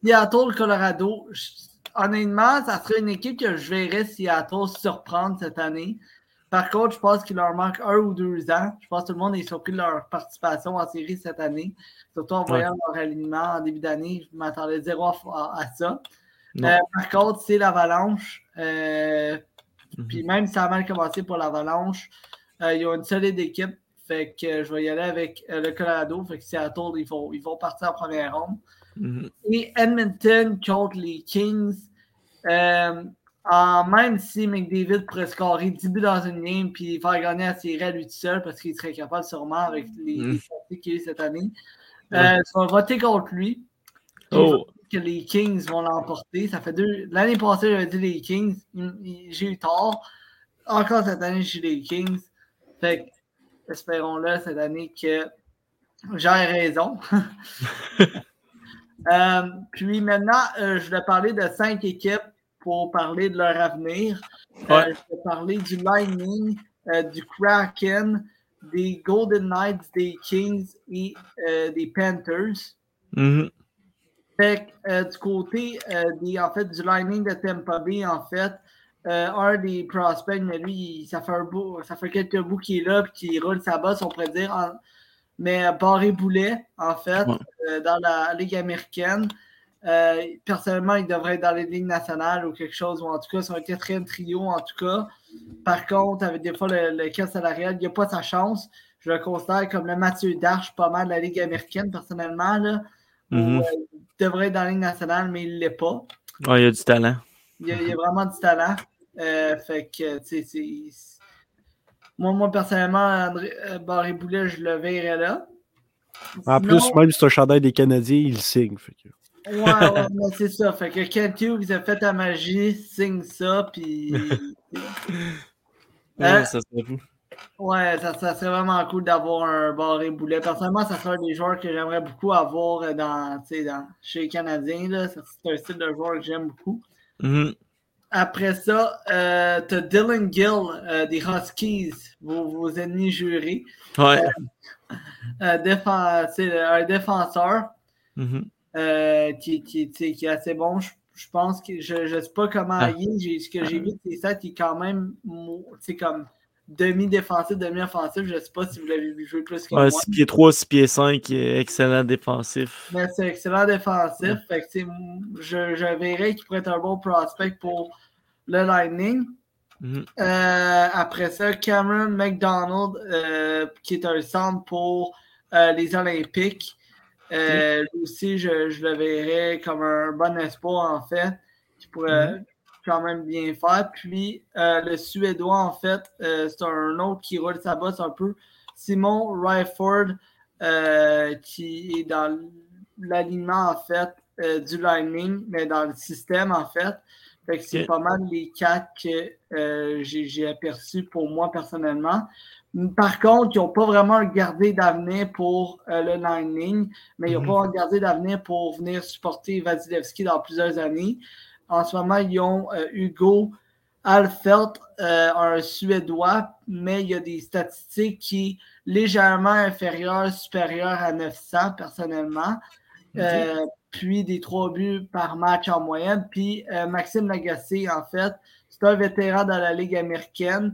[0.03, 1.49] Seattle, Colorado, je-
[1.95, 5.97] honnêtement, ça serait une équipe que je verrais Seattle surprendre cette année.
[6.49, 8.77] Par contre, je pense qu'il leur manque un ou deux ans.
[8.81, 11.73] Je pense que tout le monde est surpris de leur participation en série cette année.
[12.13, 14.27] Surtout en voyant leur alignement en début d'année.
[14.31, 15.99] Je m'attendais zéro à, à- à ça.
[16.63, 18.43] Euh, par contre, c'est l'Avalanche.
[18.57, 19.37] Euh,
[19.97, 20.07] Mhm.
[20.07, 22.09] Puis même si ça a mal commencé pour l'Avalanche,
[22.63, 23.77] euh, ils ont une solide équipe.
[24.07, 26.23] Fait que je vais y aller avec euh, le Colorado.
[26.25, 28.57] Fait que Seattle, ils vont, ils vont partir en première ronde
[29.49, 31.75] Et Edmonton contre les Kings.
[32.47, 33.03] Euh,
[33.45, 37.45] en- même si McDavid pourrait scorer 10 buts dans une game puis faire gagner
[37.81, 40.31] à lui tout seul parce qu'il serait capable sûrement avec les, Mm.
[40.31, 41.51] les sorties qu'il a eu cette année.
[42.11, 42.17] Ouais.
[42.19, 43.63] Euh, je vais voter contre lui.
[44.31, 44.65] Oh.
[44.91, 46.47] que les Kings vont l'emporter.
[46.47, 47.07] Ça fait deux.
[47.11, 48.59] L'année passée, j'avais dit les Kings.
[49.29, 50.07] J'ai eu tort.
[50.67, 52.19] Encore cette année, j'ai les Kings.
[52.79, 53.05] Fait
[53.67, 55.25] que, espérons-le cette année que
[56.15, 56.97] j'ai raison.
[59.11, 59.41] Euh,
[59.71, 62.21] puis maintenant, euh, je vais parler de cinq équipes
[62.59, 64.21] pour parler de leur avenir.
[64.69, 66.57] Euh, je vais parler du Lightning,
[67.11, 68.25] du Kraken,
[68.71, 71.13] des Golden Knights, des Kings et
[71.47, 72.75] des Panthers.
[73.15, 73.49] Mhm.
[74.39, 75.79] Fait que, euh, du côté
[76.21, 78.53] des, en fait, du Lightning de Tampa Bay, en fait,
[79.05, 82.85] un des prospects, mais lui, ça fait, un bout, ça fait quelques bouts qu'il est
[82.85, 84.51] là et qu'il roule sa bosse, on pourrait dire.
[84.55, 84.77] en-
[85.39, 87.37] mais Barré Boulet, en fait, Ouais.
[87.69, 89.27] euh, dans la Ligue américaine.
[89.85, 93.29] Euh, personnellement, il devrait être dans les ligues nationales ou quelque chose, ou en tout
[93.29, 95.07] cas, sur un quatrième trio, en tout cas.
[95.65, 98.69] Par contre, avec des fois le, le cas salarial, il n'a pas sa chance.
[98.99, 102.57] Je le considère comme le Mathieu Darche, pas mal de la Ligue américaine, personnellement.
[102.59, 102.81] Là,
[103.31, 103.59] où, Mhm.
[103.59, 106.05] euh, il devrait être dans la Ligue nationale, mais il ne l'est pas.
[106.47, 107.15] Ouais, il y a du talent.
[107.59, 108.75] Il y a, il a vraiment du talent.
[109.17, 111.12] Fait que, tu sais,
[112.17, 115.47] Moi, moi, personnellement, André euh, Barré-Boulet, je le verrais là.
[116.45, 118.77] En Sinon- plus, même si c'est un chandail des Canadiens, il signe.
[118.77, 119.09] fait que-
[119.51, 120.71] Ouais, ouais, mais c'est ça.
[120.71, 124.13] Fait que Kent Hughes a fait ta magie, signe ça, puis.
[126.19, 126.97] Ouais, Euh, ça serait fou.
[127.57, 130.39] Ouais, ça, ça serait vraiment cool d'avoir un barré boulet.
[130.39, 134.21] Personnellement, ça serait un des joueurs que j'aimerais beaucoup avoir dans, tu sais, dans, chez
[134.21, 135.07] les Canadiens.
[135.09, 136.81] C'est un style de joueur que j'aime beaucoup.
[137.21, 137.53] Mhm.
[138.15, 141.91] Après ça, euh, t'as Dylan Gill euh, des Huskies,
[142.21, 143.63] vos, vos ennemis jurés.
[143.97, 144.21] Ouais.
[145.41, 147.69] Euh, c'est un défenseur
[148.15, 148.45] Mhm.
[148.75, 150.79] euh, qui, qui, tu qui est assez bon.
[150.79, 152.91] Je, je pense que je ne sais pas comment Ah.
[152.95, 153.39] il est.
[153.39, 156.27] Ce que j'ai vu ses stats, il est quand même tu sais, comme
[156.67, 158.23] demi-défensif, demi-offensif.
[158.25, 159.91] Je ne sais pas si vous l'avez vu jouer plus que Ouais, moi.
[159.91, 162.89] 6 pieds 3, 6 pieds 5, excellent défensif.
[162.93, 164.37] Mais c'est excellent défensif.
[164.47, 164.79] Fait que,
[165.39, 167.97] je, je verrais qu'il pourrait être un bon prospect pour
[168.47, 169.25] le Lightning.
[169.81, 170.05] Mhm.
[170.19, 175.17] Euh, après ça, Cameron McDonald, euh, qui est un centre pour
[175.53, 176.77] euh, les Olympiques.
[177.29, 181.33] Lui aussi, je, je le verrais comme un bon espoir, en fait,
[181.79, 182.43] qui pourrait
[182.85, 183.89] quand même bien faire.
[183.93, 188.09] Puis, euh, le Suédois, en fait, euh, c'est un autre qui roule sa bosse un
[188.09, 188.35] peu.
[188.75, 190.13] Simon Ryford
[190.61, 192.39] euh, qui est dans
[192.99, 194.13] l'alignement, en fait,
[194.65, 196.95] du Lightning, mais dans le système, en fait.
[197.45, 202.23] Fait que c'est pas mal les quatre que j'ai aperçus pour moi personnellement.
[202.97, 207.41] Par contre, ils n'ont pas vraiment regardé d'avenir pour euh, le Lightning, mais ils n'ont
[207.41, 207.47] Mhm.
[207.47, 211.19] pas regardé d'avenir pour venir supporter Vasilevski dans plusieurs années.
[211.69, 213.51] En ce moment, ils ont euh, Hugo
[214.03, 221.11] Alfelt, euh, un Suédois, mais il y a des statistiques qui légèrement inférieures, supérieures à
[221.13, 222.57] 900 personnellement.
[223.17, 226.27] Euh, puis des trois buts par match en moyenne.
[226.31, 228.33] Puis Maxime Lagacé, en fait,
[228.67, 230.73] c'est un vétéran dans la Ligue américaine.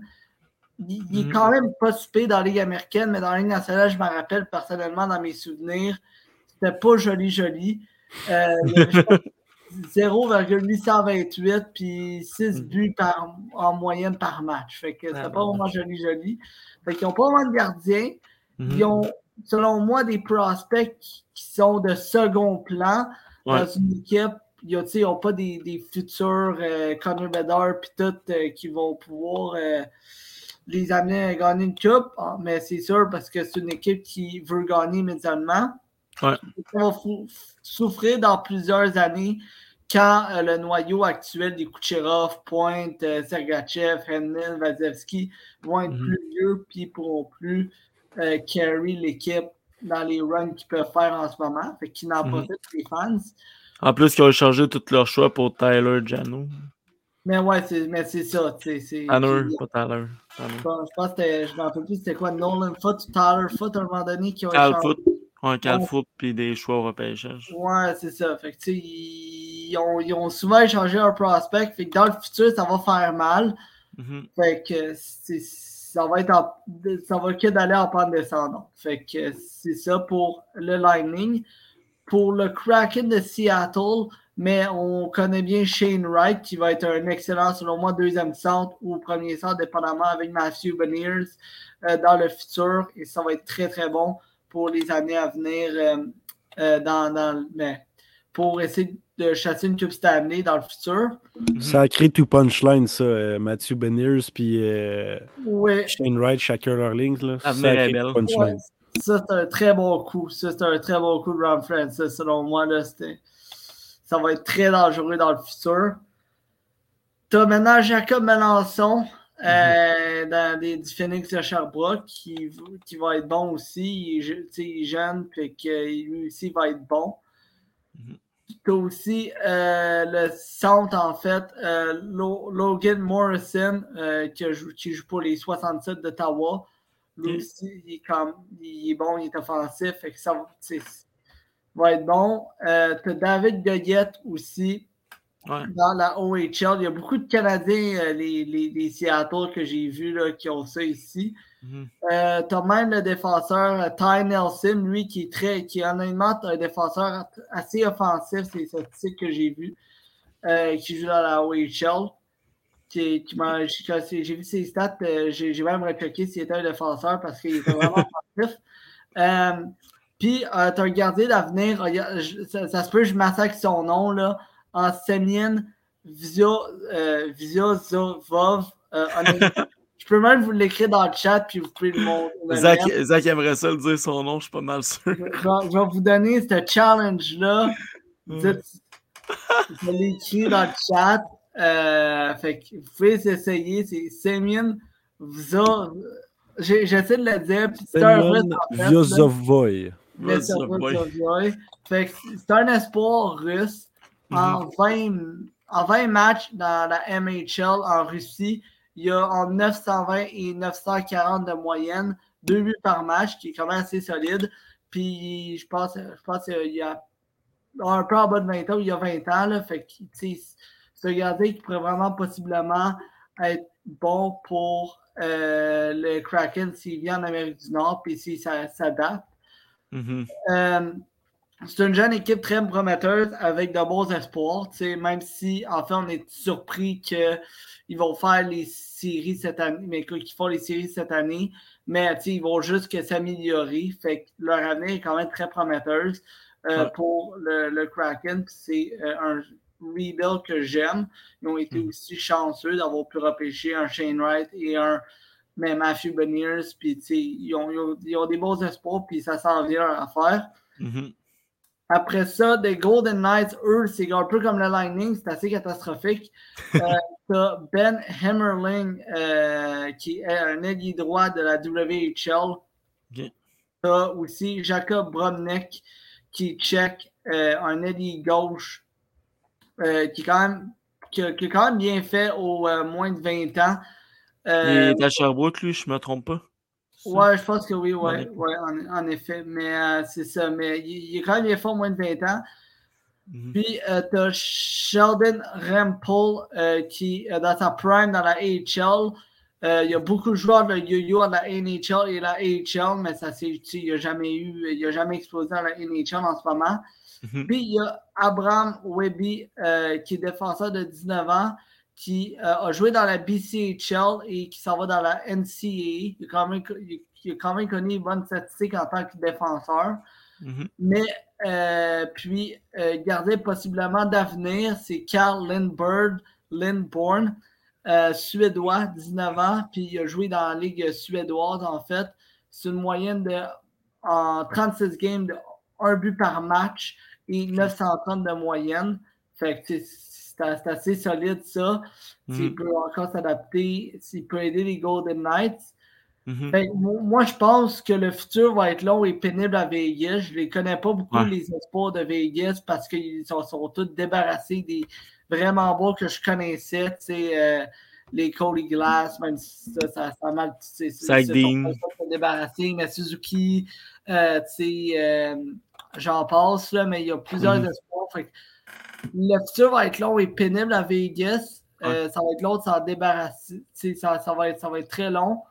[0.80, 1.30] Il, il Mhm.
[1.30, 3.98] est quand même pas super dans la Ligue américaine, mais dans la Ligue nationale, je
[3.98, 5.98] me rappelle personnellement dans mes souvenirs,
[6.48, 7.82] c'était pas joli, joli.
[8.30, 8.56] Euh,
[9.72, 12.67] il y avait, je pense, 0,828 puis 6 Mhm.
[12.67, 14.80] buts par, en moyenne par match.
[14.82, 16.39] Fait que c'était Ah, pas vraiment joli, joli.
[16.86, 18.11] Fait qu'ils n'ont pas vraiment de gardien.
[18.57, 18.72] Mhm.
[18.78, 19.01] Ils ont,
[19.45, 23.05] selon moi, des prospects qui sont de second plan
[23.45, 23.59] Ouais.
[23.59, 24.34] dans une équipe.
[24.63, 29.53] Ils n'ont pas des, des futurs euh, Connor Bedard puis tout euh, qui vont pouvoir
[29.55, 29.84] euh,
[30.67, 32.11] les amener à gagner une coupe.
[32.17, 35.70] Ah, mais c'est sûr parce que c'est une équipe qui veut gagner immédiatement.
[36.22, 36.36] Ouais.
[36.57, 37.28] Ils vont fou-
[37.61, 39.38] souffrir dans plusieurs années
[39.91, 45.32] quand euh, le noyau actuel des Kucherov, Pointe, euh, Sergachev, Hennin, Vasilevski
[45.63, 45.97] vont être Mhm.
[46.07, 47.72] plus vieux puis ne pourront plus
[48.17, 49.45] euh, carry l'équipe
[49.82, 51.76] dans les runs qu'ils peuvent faire en ce moment.
[51.80, 53.17] Fait qu'ils n'en profitent les fans.
[53.82, 56.47] En plus, ils ont échangé tous leurs choix pour Tyler Jano.
[57.26, 58.51] Mais ouais, c'est, mais c'est ça.
[58.61, 60.05] Tanner, puis, pas Tyler.
[60.36, 60.53] Tanner.
[60.57, 63.47] je pense je pense que je me rappelle plus c'était quoi, Nolan Foot ou Tyler
[63.57, 64.74] Foot à un moment donné qui ont échangé.
[64.82, 64.99] Foot.
[65.44, 65.86] Ouais, Cal Ouais.
[65.86, 67.54] Foot, puis des choix au repêchage.
[67.56, 68.38] Ouais, c'est ça.
[68.38, 71.72] Fait que, tu sais, ils, ont, ils ont souvent échangé un prospect.
[71.76, 73.56] Fait que dans le futur, ça va faire mal.
[73.98, 74.28] Mhm.
[74.36, 76.54] Fait que ça va être en-
[77.08, 78.70] ça va que d'aller en pente descendante.
[78.76, 81.44] Fait que c'est ça pour le Lightning.
[82.06, 87.06] Pour le Kraken de Seattle, mais on connaît bien Shane Wright qui va être un
[87.08, 91.28] excellent, selon moi, deuxième centre ou premier centre, dépendamment avec Matthew Beniers
[91.88, 92.88] euh, dans le futur.
[92.96, 94.16] Et ça va être très, très bon
[94.50, 95.97] pour les années à venir euh,
[96.60, 97.82] euh, dans, dans- mais
[98.34, 101.10] pour essayer de chasser une Coupe Stanley dans le futur.
[101.39, 101.62] Mhm.
[101.62, 103.04] Sacré tout punchline, ça.
[103.04, 105.20] euh, Matthew Beniers puis euh,
[105.88, 107.18] Shane Wright, chacun leur ligne.
[107.22, 107.38] Là.
[108.14, 108.39] Punchline.
[108.54, 108.58] Ouais,
[109.02, 110.30] ça, c'est un très bon coup.
[110.30, 112.16] Ça, c'est un très bon coup de Ron Francis.
[112.16, 115.95] Selon moi, là, ça va être très dangereux dans le futur.
[117.30, 119.04] Tu as maintenant Jacob Melançon
[119.44, 122.52] euh, dans des, du Phoenix de Sherbrooke qui,
[122.86, 124.18] qui va être bon aussi.
[124.18, 127.16] Il il est jeune, puis que lui aussi va être bon.
[127.98, 128.18] Mhm.
[128.66, 133.84] Tu as aussi euh, le centre, en fait, euh, Lo- Logan Morrison,
[134.36, 136.66] qui, a qui joue pour les 67 d'Ottawa.
[137.16, 140.34] Lui aussi, il est, comme, il est bon, il est offensif, fait que ça
[141.76, 142.46] va, être bon.
[142.62, 144.89] Tu as David Goyette aussi
[145.50, 145.64] Ouais.
[145.76, 146.52] dans la OHL.
[146.52, 150.32] Il y a beaucoup de Canadiens, euh, les, les, les Seattle que j'ai vus là,
[150.32, 151.34] qui ont ça ici.
[151.64, 151.88] Mhm.
[152.12, 156.39] Euh, t'as même le défenseur euh, Ty Nelson, lui, qui est très, qui est honnêtement
[156.43, 159.76] un défenseur assez offensif, c'est ce type que j'ai vu,
[160.80, 162.12] qui joue dans la OHL.
[162.88, 164.97] Qui, qui m'a- j'ai vu ses stats,
[165.30, 167.97] j'ai même rechecké s'il était un défenseur parce qu'il était vraiment
[168.38, 168.58] offensif.
[169.18, 169.52] Euh,
[170.20, 171.84] Puis, euh, t'as un gardien d'avenir,
[172.47, 174.38] ça se peut, je massacre son nom, là,
[174.74, 175.63] en Semien
[176.05, 176.57] Vizio,
[176.93, 177.28] euh.
[177.32, 179.05] Euh,
[179.97, 182.34] je peux même vous l'écrire dans le chat, puis vous pouvez le montrer.
[183.03, 185.01] Zach, aimerait ça le dire son nom, je suis pas mal sûr.
[185.05, 185.28] Je vais,
[185.72, 187.70] je vais vous donner ce challenge-là.
[188.28, 188.82] Dites-
[189.84, 191.24] Je l'ai écrit dans le chat.
[191.59, 193.86] Euh, fait que vous pouvez essayer.
[193.86, 194.78] C'est Semyon
[195.20, 195.91] Vza.
[196.57, 197.72] j'ai- J'essaie de le dire.
[197.76, 198.57] puis C'est un là.
[200.20, 201.53] Vyozovoy.
[201.88, 203.89] Fait que c'est un espoir russe.
[204.32, 204.70] En, Mhm.
[204.78, 208.62] 20, en 20 matchs dans la MHL en Russie,
[208.96, 213.54] il y a en 920 et 940 de moyenne, deux buts par match, qui est
[213.54, 214.52] quand même assez solide.
[214.92, 217.02] Puis je pense, je pense qu'il y a
[217.82, 219.46] un peu en bas de 20 ans, il y a 20 ans.
[219.46, 222.94] Là, fait que, c'est un gardien qui pourrait vraiment possiblement
[223.42, 228.68] être bon pour euh, le Kraken s'il vient en Amérique du Nord, puis s'il s'a-
[228.70, 229.26] s'adapte.
[229.92, 230.26] Mhm.
[230.50, 230.94] Euh,
[231.68, 234.70] c'est une jeune équipe très prometteuse avec de bons espoirs.
[234.82, 240.05] Même si, en fait, on est surpris qu'ils vont faire les séries cette année, mais
[240.05, 241.51] qu'ils font les séries cette année,
[241.88, 243.91] mais ils vont juste que s'améliorer.
[244.01, 246.22] Fait que leur avenir est quand même très prometteuse
[246.70, 246.91] euh, Ouais.
[246.93, 248.43] pour le, le Kraken.
[248.47, 249.41] C'est euh, un
[249.82, 251.07] rebuild que j'aime.
[251.41, 251.88] Ils ont été Mhm.
[251.88, 254.99] aussi chanceux d'avoir pu repêcher un Shane Wright et un
[255.57, 259.38] mais Matthew Beniers, puis ils ont, ils ont- ils ont des beaux espoirs, puis ça
[259.38, 260.47] s'en vient leur affaire.
[260.80, 261.12] Mhm.
[261.92, 266.32] Après ça, des Golden Knights, eux, c'est un peu comme le Lightning, c'est assez catastrophique.
[266.76, 266.94] Euh,
[267.28, 272.58] t'as Ben Hammerling, euh, qui est un ailier droit de la WHL.
[273.12, 273.32] Ok.
[273.82, 275.82] T'as aussi Jacob Bromnek,
[276.32, 278.86] qui est tchèque, euh, un ailier gauche,
[279.80, 280.72] euh, qui, est quand même,
[281.12, 283.78] qui, qui a quand même bien fait au moins de 20 ans.
[284.46, 286.49] Il est à Sherbrooke, lui, je me trompe pas.
[287.06, 288.56] Ouais, je pense que oui, ouais, Ouais.
[288.58, 289.43] en, en effet.
[289.45, 290.50] Mais euh, c'est ça.
[290.50, 292.41] Mais il, est quand même bien fort, moins de 20 ans.
[293.32, 293.54] Mhm.
[293.54, 299.12] Puis, euh, t'as Sheldon Rempel euh, qui est dans sa prime dans la AHL.
[299.66, 303.02] Euh, il y a beaucoup de joueurs de yo-yo dans la NHL et la AHL,
[303.02, 306.24] mais ça c'est, tu il n'a jamais eu, il a jamais explosé dans la NHL
[306.24, 306.80] en ce moment.
[307.24, 307.45] Mhm.
[307.47, 311.52] Puis il y a Abraham Webby, euh, qui est défenseur de 19 ans,
[312.00, 316.16] qui euh, a joué dans la BCHL et qui s'en va dans la NCAA.
[316.18, 319.18] Il a quand même, il- a quand même connu une bonne statistique en tant que
[319.18, 319.97] défenseur.
[320.39, 320.70] Mhm.
[320.80, 321.04] Mais
[321.45, 326.20] euh, puis, euh, garder possiblement d'avenir, c'est Carl Lindberg,
[326.52, 327.36] Lindborn,
[327.86, 332.08] euh, suédois, 19 ans, puis il a joué dans la Ligue suédoise, en fait.
[332.50, 333.41] C'est une moyenne de,
[334.04, 335.36] en 36 games, de
[335.80, 336.95] 1 but par match
[337.28, 339.02] et 930 de moyenne.
[339.36, 339.74] Fait que
[340.40, 341.82] c'est- assez solide, ça.
[342.30, 342.56] S'il Mhm.
[342.56, 345.62] peut encore s'adapter, s'il peut aider les Golden Knights.
[346.26, 346.52] Mhm.
[346.52, 350.20] Ben, mo- moi, je pense que le futur va être long et pénible à Vegas.
[350.20, 351.30] Je ne les connais pas beaucoup, Ouais.
[351.30, 354.84] les espoirs de Vegas, parce qu'ils sont, sont tous débarrassés des
[355.30, 356.96] vraiment bons que je connaissais.
[357.10, 357.66] Euh,
[358.12, 360.56] les Cody Glass, même si ça, ça, ça a mal.
[361.98, 363.68] pas débarrassés, mais Suzuki,
[364.10, 365.36] euh, euh,
[365.98, 367.66] j'en passe, là, mais il y a plusieurs Mhm.
[367.70, 368.08] espoirs.
[368.14, 368.32] Fait
[369.14, 371.64] le futur va être long et pénible à Vegas.
[371.84, 373.64] Euh, ça va être long de s'en débarrasser.
[373.80, 375.41] Tu sais, Ça, ça, va être, ça va être très long.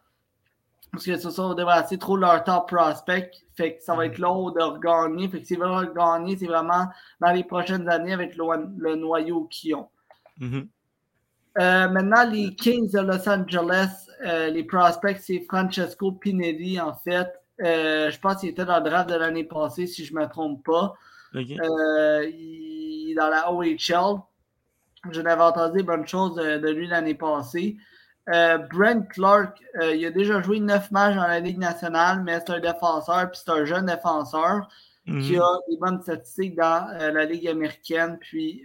[0.93, 3.31] Parce que ce sont débarrassés trop de leur top prospect.
[3.55, 5.29] Fait que ça va être long de regagner.
[5.29, 6.87] Fait que s'ils veulent regagner, c'est vraiment
[7.21, 8.45] dans les prochaines années avec le,
[8.79, 9.89] le noyau qu'ils ont.
[10.39, 10.69] Mhm.
[11.59, 17.29] Euh, maintenant, les Kings de Los Angeles, euh, les prospects, c'est Francesco Pinelli, en fait.
[17.59, 20.65] Je pense qu'il était dans le draft de l'année passée, si je ne me trompe
[20.65, 20.95] pas.
[21.35, 22.31] Euh,
[23.09, 24.21] il est dans la OHL.
[25.11, 27.77] Je n'avais entendu bonne chose de, de lui l'année passée.
[28.29, 32.39] Euh, Brent Clark, euh, il a déjà joué neuf matchs dans la Ligue nationale, mais
[32.41, 34.69] c'est un défenseur, puis c'est un jeune défenseur
[35.07, 35.41] qui Mhm.
[35.41, 38.63] a des bonnes statistiques dans euh, la Ligue américaine, puis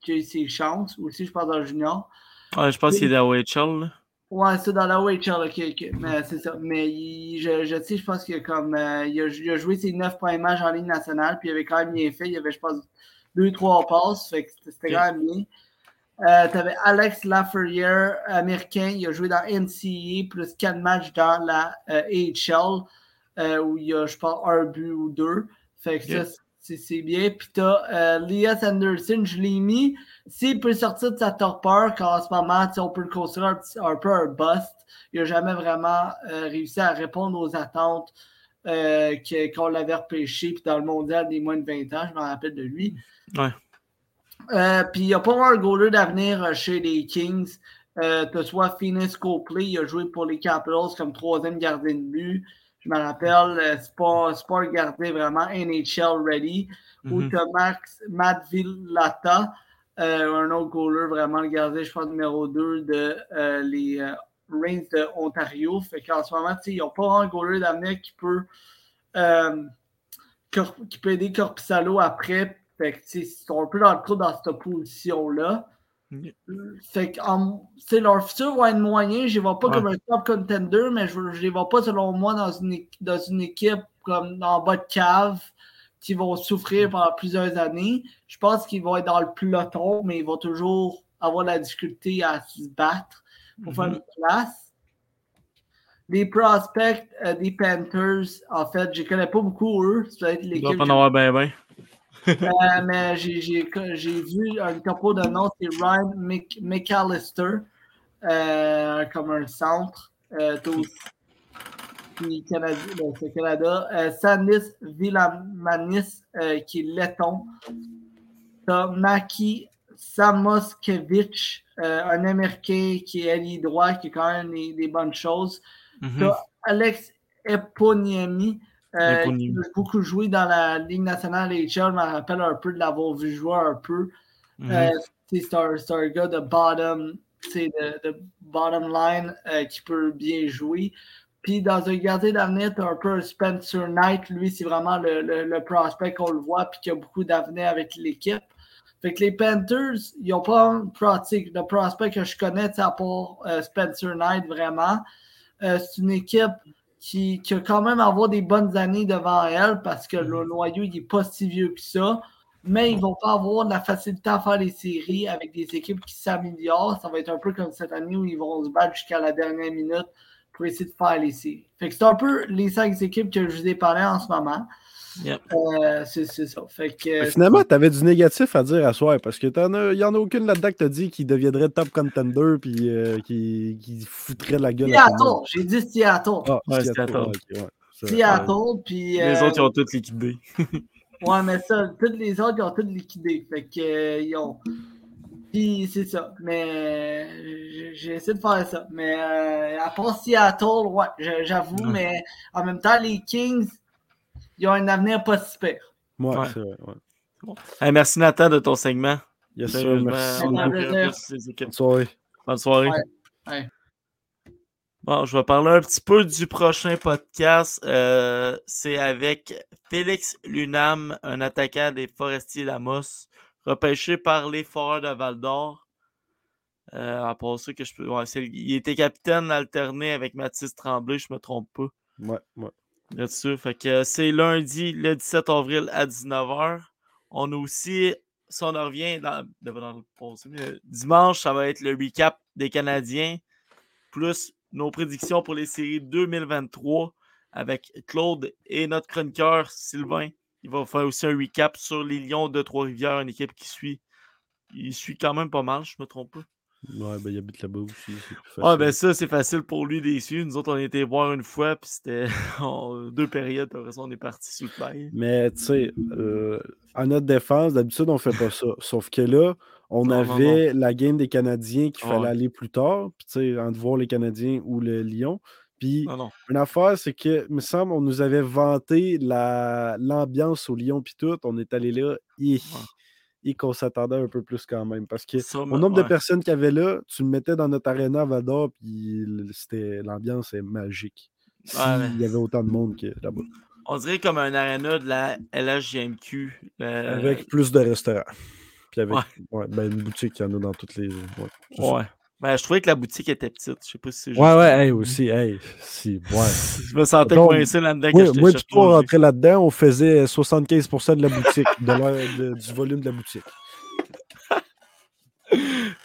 [0.00, 2.08] qui a eu ses chances aussi, je pense, dans le junior.
[2.56, 3.80] Ouais, je pense qu'il est à OHL.
[3.80, 3.92] là.
[4.30, 5.90] Ouais, c'est dans la OHL, ok, ok.
[6.00, 6.54] Mais c'est ça.
[6.60, 8.78] Mais il- je, je sais, je pense qu'il a comme il,
[9.20, 11.76] a, il a joué ses neuf premiers matchs en Ligue nationale, puis il avait quand
[11.78, 12.28] même bien fait.
[12.28, 12.76] Il avait, je pense,
[13.34, 14.28] deux, trois passes.
[14.30, 15.44] Fait que c'était quand même bien.
[16.28, 18.88] Euh, T'avais Alex Lafreniere, américain.
[18.94, 22.82] Il a joué dans NCAA, plus quatre matchs dans la euh, AHL,
[23.38, 25.46] euh, où il y a, je pense, un but ou deux.
[25.76, 27.30] Fait que ça, c'est bien.
[27.30, 29.96] Puis t'as euh, Elias Anderson, je l'ai mis.
[30.26, 33.54] S'il peut sortir de sa torpeur, qu'en ce moment, tu on peut le considérer un,
[33.54, 34.74] petit- un peu un bust.
[35.12, 38.12] Il n'a jamais vraiment euh, réussi à répondre aux attentes
[38.68, 40.52] euh, que- qu'on l'avait repêché.
[40.52, 42.94] Puis dans le mondial des moins de 20 ans, je me rappelle de lui.
[43.36, 43.48] Ouais.
[44.52, 47.56] Euh, puis il n'y a pas un goaler d'avenir euh, chez les Kings.
[48.02, 51.94] Euh, tu as soit Phoenix Copley, il a joué pour les Capitals comme troisième gardien
[51.94, 52.44] de but.
[52.80, 56.68] Je me rappelle, euh, c'est pas, pas un gardien vraiment NHL ready.
[57.10, 57.30] Ou Mhm.
[57.30, 59.52] tu as Max, Matt Villata,
[59.96, 63.16] un autre goaler, vraiment le gardien, je pense, numéro 2 de
[63.62, 63.98] les
[64.50, 65.80] Reigns de Ontario.
[65.80, 68.44] Fait qu'en ce moment, ils n'ont pas un goaler d'avenir qui peut,
[69.16, 69.64] euh,
[70.90, 72.58] qui peut aider Corpissalo après.
[72.78, 75.68] Fait que, ils sont un peu dans le trou dans cette position-là.
[76.90, 79.26] Fait que, en- leur futur va être moyen.
[79.26, 79.74] Je ne les vois pas Ouais.
[79.74, 83.18] comme un top contender, mais je ne les vois pas, selon moi, dans une, dans
[83.18, 85.38] une équipe comme en bas de cave
[86.00, 88.04] qui vont souffrir pendant plusieurs années.
[88.26, 92.22] Je pense qu'ils vont être dans le peloton, mais ils vont toujours avoir la difficulté
[92.22, 93.22] à se battre
[93.64, 93.94] pour faire Mhm.
[93.94, 94.72] une place.
[96.08, 100.06] Les prospects euh, des Panthers, en fait, je ne connais pas beaucoup eux.
[100.18, 101.50] Peut-être Il l'équipe pas en avoir ben ben.
[102.28, 103.62] euh, mais j'ai-
[104.22, 107.58] vu un topo de nom, c'est Ryan Mc- McAllister,
[108.24, 110.12] euh, comme un centre.
[112.16, 114.10] Puis Canada, ben, c'est Canada.
[114.20, 116.22] Sandis Villamanis,
[116.66, 117.44] qui est letton.
[118.66, 124.88] T'as Maki Samoskevich, un Américain qui est allié droit, qui a quand même des, des
[124.88, 125.60] bonnes choses.
[126.00, 126.30] Mhm.
[126.64, 127.12] Alex
[127.44, 128.60] Eponiemi,
[128.94, 131.68] euh, qui a beaucoup joué dans la Ligue nationale HL.
[131.68, 134.08] Je me rappelle un peu de l'avoir vu jouer un peu.
[134.58, 134.70] Mhm.
[134.70, 134.90] Euh,
[135.30, 140.92] c'est un, gars de bottom c'est de, de bottom line euh, qui peut bien jouer.
[141.42, 144.28] Puis dans un gardien d'avenir, tu as un peu Spencer Knight.
[144.28, 147.68] Lui, c'est vraiment le, le, le prospect qu'on le voit, puis qui a beaucoup d'avenir
[147.68, 148.42] avec l'équipe.
[149.00, 151.54] Fait que les Panthers, ils n'ont pas un pratique.
[151.54, 154.98] Le prospect que je connais, à part euh, Spencer Knight, vraiment.
[155.62, 156.52] Euh, c'est une équipe
[156.98, 160.82] qui, qui a quand même avoir des bonnes années devant elle parce que le noyau,
[160.82, 162.20] il n'est pas si vieux que ça.
[162.64, 165.76] Mais ils ne vont pas avoir de la facilité à faire les séries avec des
[165.76, 167.00] équipes qui s'améliorent.
[167.00, 169.30] Ça va être un peu comme cette année où ils vont se battre jusqu'à la
[169.30, 170.06] dernière minute
[170.52, 171.68] pour essayer de faire les séries.
[171.78, 174.26] Fait que c'est un peu les cinq équipes que je vous ai parlé en ce
[174.28, 174.66] moment.
[175.24, 175.40] Yep.
[175.52, 176.62] Euh, c'est c'est ça.
[176.68, 179.96] Fait que, Mais Finalement, tu avais du négatif à dire à soir parce que il
[179.96, 183.78] n'y en a aucune là-dedans que tu dit qui deviendrait top contender puis euh, qui,
[183.80, 184.90] qui foutrait la gueule.
[184.90, 186.30] Seattle, j'ai dit Seattle.
[186.48, 187.16] Ah, Ouais, Seattle, Seattle.
[187.16, 189.12] ok, ouais, ça- Seattle, puis.
[189.14, 190.36] Les euh, autres, ils ont tous liquidé.
[191.26, 193.44] Ouais, mais ça, toutes les autres, ils ont toutes liquidé.
[193.50, 194.58] Fait que, euh, ils ont.
[195.52, 196.32] Puis c'est ça.
[196.40, 197.26] Mais
[197.94, 198.86] j'ai essayé de faire ça.
[198.92, 201.06] Mais euh, à part Seattle, ouais,
[201.42, 201.90] j'avoue, Ouais.
[201.92, 202.22] mais
[202.54, 203.66] en même temps, les Kings,
[204.58, 205.94] ils ont un avenir pas si pire.
[206.18, 206.46] Ouais, Ouais.
[206.52, 206.76] c'est vrai.
[207.44, 207.54] ouais.
[207.80, 209.18] Hey, merci Nathan de ton segment.
[209.56, 210.44] Yes, merci.
[210.46, 212.08] Bonne soirée.
[212.46, 212.88] Bonne soirée.
[212.88, 213.02] Ouais.
[213.46, 213.68] Ouais.
[215.02, 217.80] Bon, je vais parler un petit peu du prochain podcast.
[217.84, 219.54] Euh, c'est avec
[219.88, 223.26] Félix Lunam, un attaquant des Forestiers Lamos,
[223.64, 225.86] repêché par les Foreurs de Val d'Or.
[226.94, 228.08] Euh, à part ça, que je peux.
[228.08, 231.86] ouais, il était capitaine alterné avec Mathis Tremblay, je me trompe pas.
[232.18, 232.70] Ouais, ouais.
[233.14, 233.56] Là-dessus.
[234.04, 236.82] C'est lundi, le 17 avril à 19h.
[237.30, 238.14] On a aussi,
[238.48, 240.04] si on en revient dans, dans- dans
[240.46, 243.38] le dimanche, ça va être le recap des Canadiens,
[244.10, 247.14] plus nos prédictions pour les séries 2023
[247.52, 250.28] avec Claude et notre chroniqueur Sylvain.
[250.62, 254.00] Il va faire aussi un recap sur les Lions de Trois-Rivières, une équipe qui suit.
[254.74, 256.44] Il suit quand même pas mal, je me trompe pas.
[256.96, 258.12] Ouais, ben il habite là-bas aussi.
[258.62, 260.46] Ah, ben ça, c'est facile pour lui des suivre.
[260.46, 262.26] Nous autres, on été voir une fois, puis c'était
[262.60, 265.10] en deux périodes, puis après ça, on est parti sur le bail.
[265.12, 266.60] Mais tu sais, euh,
[266.94, 268.68] à notre défense, d'habitude, on fait pas ça.
[268.78, 269.54] Sauf que là,
[269.90, 272.28] on Non, non, avait la game des Canadiens qu'il fallait ouais.
[272.28, 275.40] aller plus tard, puis tu sais, entre voir les Canadiens ou le Lyon.
[275.80, 276.06] Puis
[276.48, 281.02] une affaire, c'est que, il me semble, on nous avait vanté la- l'ambiance au Lyon,
[281.02, 281.36] puis tout.
[281.44, 282.60] On est allé là, et,
[283.48, 285.06] et qu'on s'attendait un peu plus quand même.
[285.06, 287.66] Parce que Ça, au nombre de personnes qu'il y avait là, tu le mettais dans
[287.68, 291.30] notre Val d'Or, puis c'était l'ambiance est magique.
[291.64, 293.42] S'il Ouais, mais- y avait autant de monde que là-bas.
[293.86, 296.60] On dirait comme un aréna de la LHGMQ.
[296.82, 298.22] euh, Avec plus de restaurants.
[298.90, 299.22] Puis avec Ouais.
[299.50, 301.08] ouais, ben, une boutique, il y en a dans toutes les.
[301.78, 302.02] Ouais.
[302.40, 303.78] Ben, je trouvais que la boutique était petite.
[303.84, 304.40] Je sais pas si c'est juste.
[304.40, 306.46] ouais, ouais, hey, aussi, hey, si, ouais.
[306.90, 308.10] Je me sentais coincé là-dedans.
[308.14, 308.94] J'étais moi on Roger.
[308.96, 313.42] rentrait là-dedans, on faisait 75% de la boutique, de de- du volume de la boutique.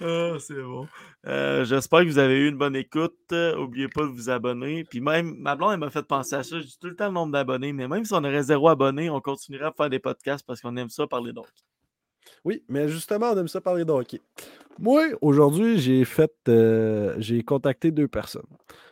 [0.02, 0.88] Ah, c'est bon.
[1.28, 3.16] Euh, J'espère que vous avez eu une bonne écoute.
[3.32, 4.84] Euh, Oubliez pas de vous abonner.
[4.84, 6.60] Puis même, ma blonde, elle m'a fait penser à ça.
[6.60, 9.22] Dis tout le temps le nombre d'abonnés, mais même si on aurait zéro abonné, on
[9.22, 11.50] continuerait à faire des podcasts parce qu'on aime ça parler d'hockey.
[12.46, 14.22] Oui, mais justement, on aime ça parler de hockey.
[14.80, 16.32] Moi, aujourd'hui, j'ai fait.
[16.50, 18.46] euh, j'ai contacté deux personnes.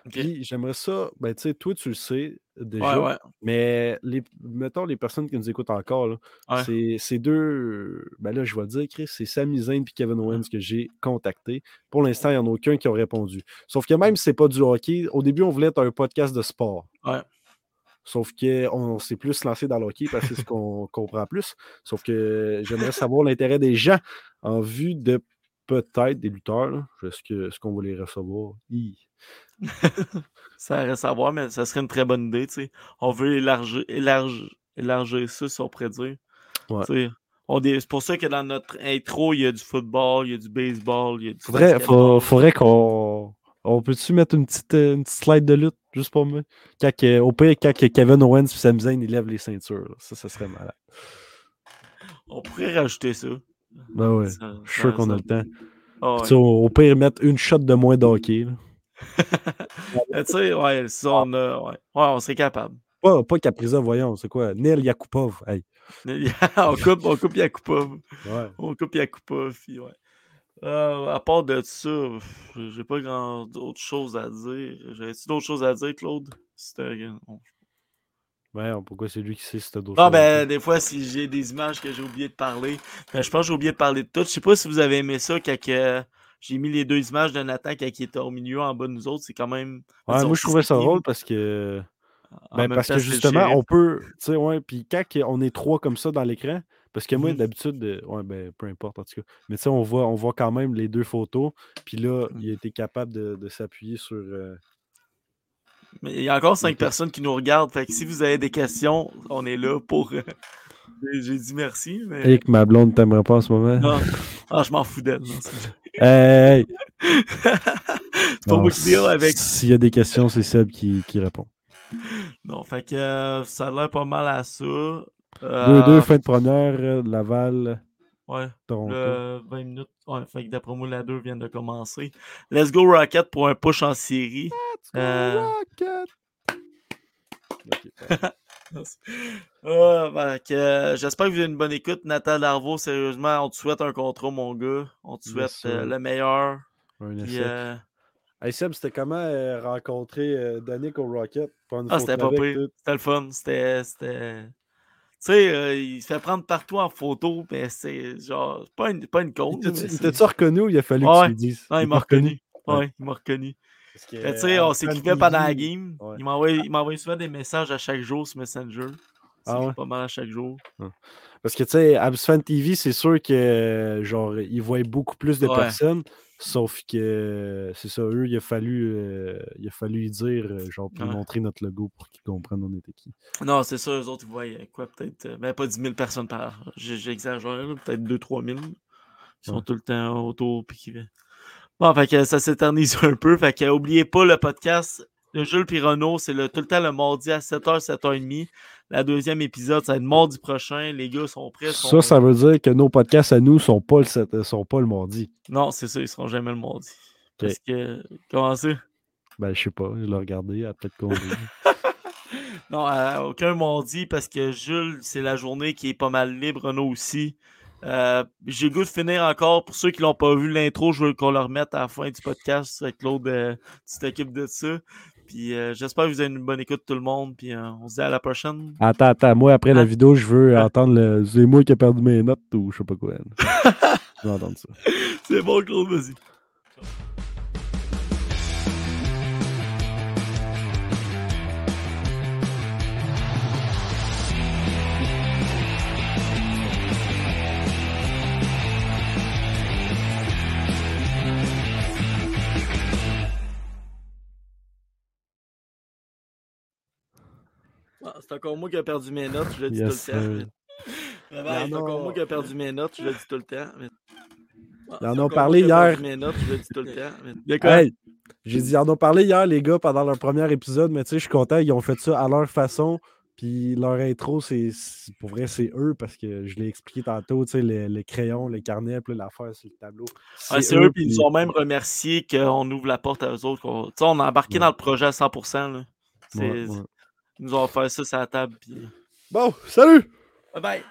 [0.09, 1.11] Puis j'aimerais ça.
[1.19, 2.99] Ben, tu sais, toi, tu le sais déjà.
[2.99, 3.17] Ouais, ouais.
[3.41, 6.15] Mais les, mettons les personnes qui nous écoutent encore, là,
[6.49, 6.63] Ouais.
[6.65, 8.03] c'est c'est deux.
[8.19, 10.87] Ben là, je vais le dire, Chris, c'est Sami Zayn et Kevin Owens que j'ai
[11.01, 11.61] contactés.
[11.91, 13.41] Pour l'instant, il n'y en a aucun qui a répondu.
[13.67, 16.35] Sauf que même si c'est pas du hockey, au début, on voulait être un podcast
[16.35, 16.87] de sport.
[17.05, 17.21] Ouais.
[18.03, 21.53] Sauf qu'on s'est plus lancé dans le hockey parce que c'est ce qu'on comprend plus.
[21.83, 23.99] Sauf que j'aimerais savoir l'intérêt des gens
[24.41, 25.21] en vue de
[25.71, 26.85] peut-être des lutteurs.
[27.03, 28.53] Est-ce que- est-ce qu'on va les recevoir?
[30.57, 32.47] Ça reste à voir, mais ça serait une très bonne idée.
[32.99, 36.15] On veut élargir, élargir, élargir ça, si on pourrait dire.
[36.69, 36.83] Ouais.
[36.87, 40.37] C'est pour ça que dans notre intro, il y a du football, il y a
[40.37, 43.33] du baseball, il y a du Faudrait, faut- faudrait qu'on.
[43.63, 46.41] On peut-tu mettre une petite, euh, une petite slide de lutte juste pour moi?
[46.79, 46.91] Quand
[47.21, 49.87] au pire, quand Kevin Owens et Sami Zayn ils lèvent les ceintures.
[49.87, 49.95] là.
[49.99, 50.73] Ça, ça serait malade.
[52.27, 53.27] On pourrait rajouter ça.
[53.93, 54.29] Ben ouais.
[54.29, 55.43] Ça- Je suis sûr qu'on a le temps.
[56.01, 56.21] Ah ouais.
[56.21, 58.45] Tu sais, au, pire, mettre une shot de moins de hockey.
[58.45, 58.51] là.
[60.13, 61.57] Euh, Tu sais, ouais, ça, on a.
[61.59, 62.75] Ouais, Ouais, on serait capable.
[63.01, 64.53] Pas, pas Kaprizov, voyons, c'est quoi?
[64.53, 65.41] Neil Yakupov.
[65.47, 65.63] Hey.
[66.57, 67.97] on coupe, on coupe Yakupov.
[68.27, 68.47] Ouais.
[68.57, 69.57] On coupe Yakupov.
[69.63, 69.91] Puis ouais.
[70.63, 71.89] Euh, à part de ça,
[72.55, 74.75] j'ai pas grand d'autres choses à dire.
[74.93, 76.29] J'avais-tu d'autres choses à dire, Claude?
[76.55, 77.07] C'était.
[78.85, 81.03] Pourquoi c'est lui qui sait si t'as d'autres Ah choses à ben, des fois, si
[81.03, 82.77] j'ai des images que j'ai oublié de parler,
[83.13, 84.21] ben, je pense que j'ai oublié de parler de tout.
[84.23, 86.03] Je sais pas si vous avez aimé ça quand que
[86.39, 88.93] j'ai mis les deux images de Nathan quand il était au milieu en bas de
[88.93, 89.23] nous autres.
[89.25, 89.83] C'est quand même.
[90.07, 91.81] Ouais, disons, moi, je trouvais ça drôle parce que.
[92.51, 93.99] en Ben, parce temps, que justement, on peut.
[94.19, 96.61] Tu sais, ouais, puis quand on est trois comme ça dans l'écran,
[96.93, 97.37] Parce que moi, Mhm.
[97.37, 99.27] d'habitude, euh, ouais, ben, peu importe en tout cas.
[99.47, 101.53] Mais tu sais, on voit, on voit quand même les deux photos.
[101.85, 102.41] Puis là, Mhm.
[102.41, 104.17] il a été capable de, de s'appuyer sur.
[104.17, 104.55] euh,
[106.01, 107.71] Mais il y a encore cinq personnes qui nous regardent.
[107.71, 110.11] Fait que si vous avez des questions, on est là pour.
[110.13, 110.21] euh,
[111.21, 112.33] J'ai dit merci, mais.
[112.33, 113.79] Et que ma blonde t'aimerait pas en ce moment.
[113.79, 113.99] Non.
[114.49, 115.21] Ah, je m'en fous d'elle.
[115.99, 116.65] Hey!
[117.01, 119.37] c'est pas Non, moi qui deal avec.
[119.37, 121.47] S'il y a des questions, c'est Seb qui, qui répond.
[122.45, 124.63] Non, fait que euh, ça a l'air pas mal à ça.
[124.63, 125.05] 2-2,
[125.43, 127.81] Euh, fin de première, Laval,
[128.27, 128.93] Ouais, Toronto.
[128.93, 129.87] le 20 minutes.
[130.07, 132.11] Ouais, fait que d'après moi, la 2 vient de commencer.
[132.49, 134.49] Let's go Rocket pour un push en série.
[134.95, 136.09] Euh, Rocket!
[139.63, 142.01] Ah, que, euh, J'espère que vous avez une bonne écoute.
[142.05, 144.87] Nathan Darvaux, sérieusement, on te souhaite un contrat, mon gars.
[145.03, 146.59] On te souhaite euh, le meilleur.
[147.01, 147.75] Un Puis, euh,
[148.41, 151.51] Hey Seb, c'était comment euh, rencontrer euh, Danick au Rocket?
[151.89, 152.67] Ah, c'était pas pire.
[152.77, 153.27] C'était le fun.
[153.31, 153.83] C'était.
[153.83, 154.51] c'était- Tu
[155.19, 158.63] sais, euh, il se fait prendre partout en photo, mais c'est genre.
[158.65, 159.59] c'est Pas une, pas une côte.
[159.63, 161.21] Il t'a- t'a-tu reconnu ou il a fallu que Ouais.
[161.23, 161.67] tu lui dises?
[161.69, 162.41] Non, il m'a reconnu.
[162.67, 162.75] Ouais.
[162.77, 163.55] Ouais, il m'a reconnu.
[163.93, 165.97] Tu sais, euh, on s'écrivait pendant la game.
[165.99, 166.17] ouais.
[166.63, 168.87] Il m'envoyait souvent des messages à chaque jour sur Messenger.
[169.45, 169.73] Ah C'est ouais?
[169.73, 170.57] pas mal à chaque jour.
[171.43, 175.39] Parce que, tu sais, Abs Fan TV, c'est sûr que, genre, ils voient beaucoup plus
[175.39, 175.55] de Ouais.
[175.55, 176.03] personnes,
[176.37, 180.91] sauf que, c'est ça, eux, il a fallu, euh, il a fallu dire, euh, genre,
[180.93, 181.09] puis Ouais.
[181.09, 183.11] montrer notre logo pour qu'ils comprennent on était qui.
[183.43, 185.25] Non, c'est ça, eux autres, ils voyaient quoi, peut-être.
[185.25, 186.71] euh, Ben, pas 10 000 personnes par heure.
[186.77, 187.39] J'exagère,
[187.85, 188.59] peut-être 2-3 000.
[188.59, 190.63] Ils sont tout le temps autour.
[190.67, 190.93] Puis qui...
[191.81, 193.35] Bon, fait que ça s'éternise un peu.
[193.37, 195.03] Fait que, oubliez pas le podcast
[195.33, 196.19] de Jules Pironneau.
[196.19, 198.47] C'est le, tout le temps le mardi à 7h, 7h30.
[198.91, 200.91] La deuxième épisode, ça va être mardi prochain.
[200.93, 201.71] Les gars sont prêts.
[201.71, 204.63] Ça, sont- ça veut dire que nos podcasts à nous sont pas le, sept- sont
[204.63, 205.31] pas le mardi.
[205.49, 206.89] Non, c'est ça, ils seront jamais le mardi.
[207.39, 208.03] Parce que.
[208.29, 208.69] Comment ça?
[209.39, 211.09] Ben, je sais pas, je l'ai regardé, à peut-être qu'on
[212.69, 216.61] Non, euh, aucun mardi parce que Jules, c'est la journée qui est pas mal libre,
[216.65, 217.35] Renaud aussi.
[217.83, 219.65] Euh, J'ai le goût de finir encore.
[219.65, 222.09] Pour ceux qui l'ont pas vu, l'intro, je veux qu'on le remette à la fin
[222.09, 223.27] du podcast avec Claude.
[223.27, 223.55] Euh,
[223.91, 224.79] tu t'occupes de ça.
[225.27, 227.35] Puis euh, j'espère que vous avez une bonne écoute, tout le monde.
[227.37, 228.75] Puis euh, on se dit à la prochaine.
[228.79, 229.85] Attends, attends, moi, après la Ah.
[229.85, 230.65] vidéo, je veux Ah.
[230.65, 233.13] entendre le c'est moi qui ai perdu mes notes ou je sais pas quoi.
[234.23, 234.69] je veux entendre ça.
[235.23, 236.13] C'est bon, Claude, vas-y.
[258.03, 260.39] Ah, c'est encore moi qui ai perdu mes notes, je le dis Yes, tout le
[260.43, 260.47] temps.
[261.31, 263.71] en c'est encore moi qui ai perdu mes notes, je le dis tout le temps.
[263.79, 263.89] mais-
[264.91, 265.77] Ah, Ils en ont parlé hier.
[265.91, 267.15] perdu Mes notes, je le dis tout le temps.
[267.23, 267.59] mais-?
[267.63, 267.93] Hey,
[268.45, 271.11] j'ai dit, ils en ont parlé hier, les gars, pendant leur premier épisode, mais tu
[271.11, 272.99] sais, je suis content, ils ont fait ça à leur façon.
[273.37, 274.69] Puis leur intro, c'est
[275.19, 278.47] pour vrai, c'est eux, parce que je l'ai expliqué tantôt, tu sais, les, les crayons,
[278.49, 280.05] les carnets, puis l'affaire sur le tableau.
[280.35, 283.61] C'est eux, puis ils nous ont même remercié qu'on ouvre la porte à eux autres.
[283.87, 284.59] Tu sais, on a embarqué Ouais.
[284.59, 285.69] dans le projet à 100%.
[285.71, 285.83] Là.
[286.35, 286.65] Ouais.
[287.41, 288.55] Ils nous ont offert ça sur la table.
[288.61, 288.87] Puis...
[289.31, 290.09] Bon, salut!
[290.53, 290.83] Bye bye!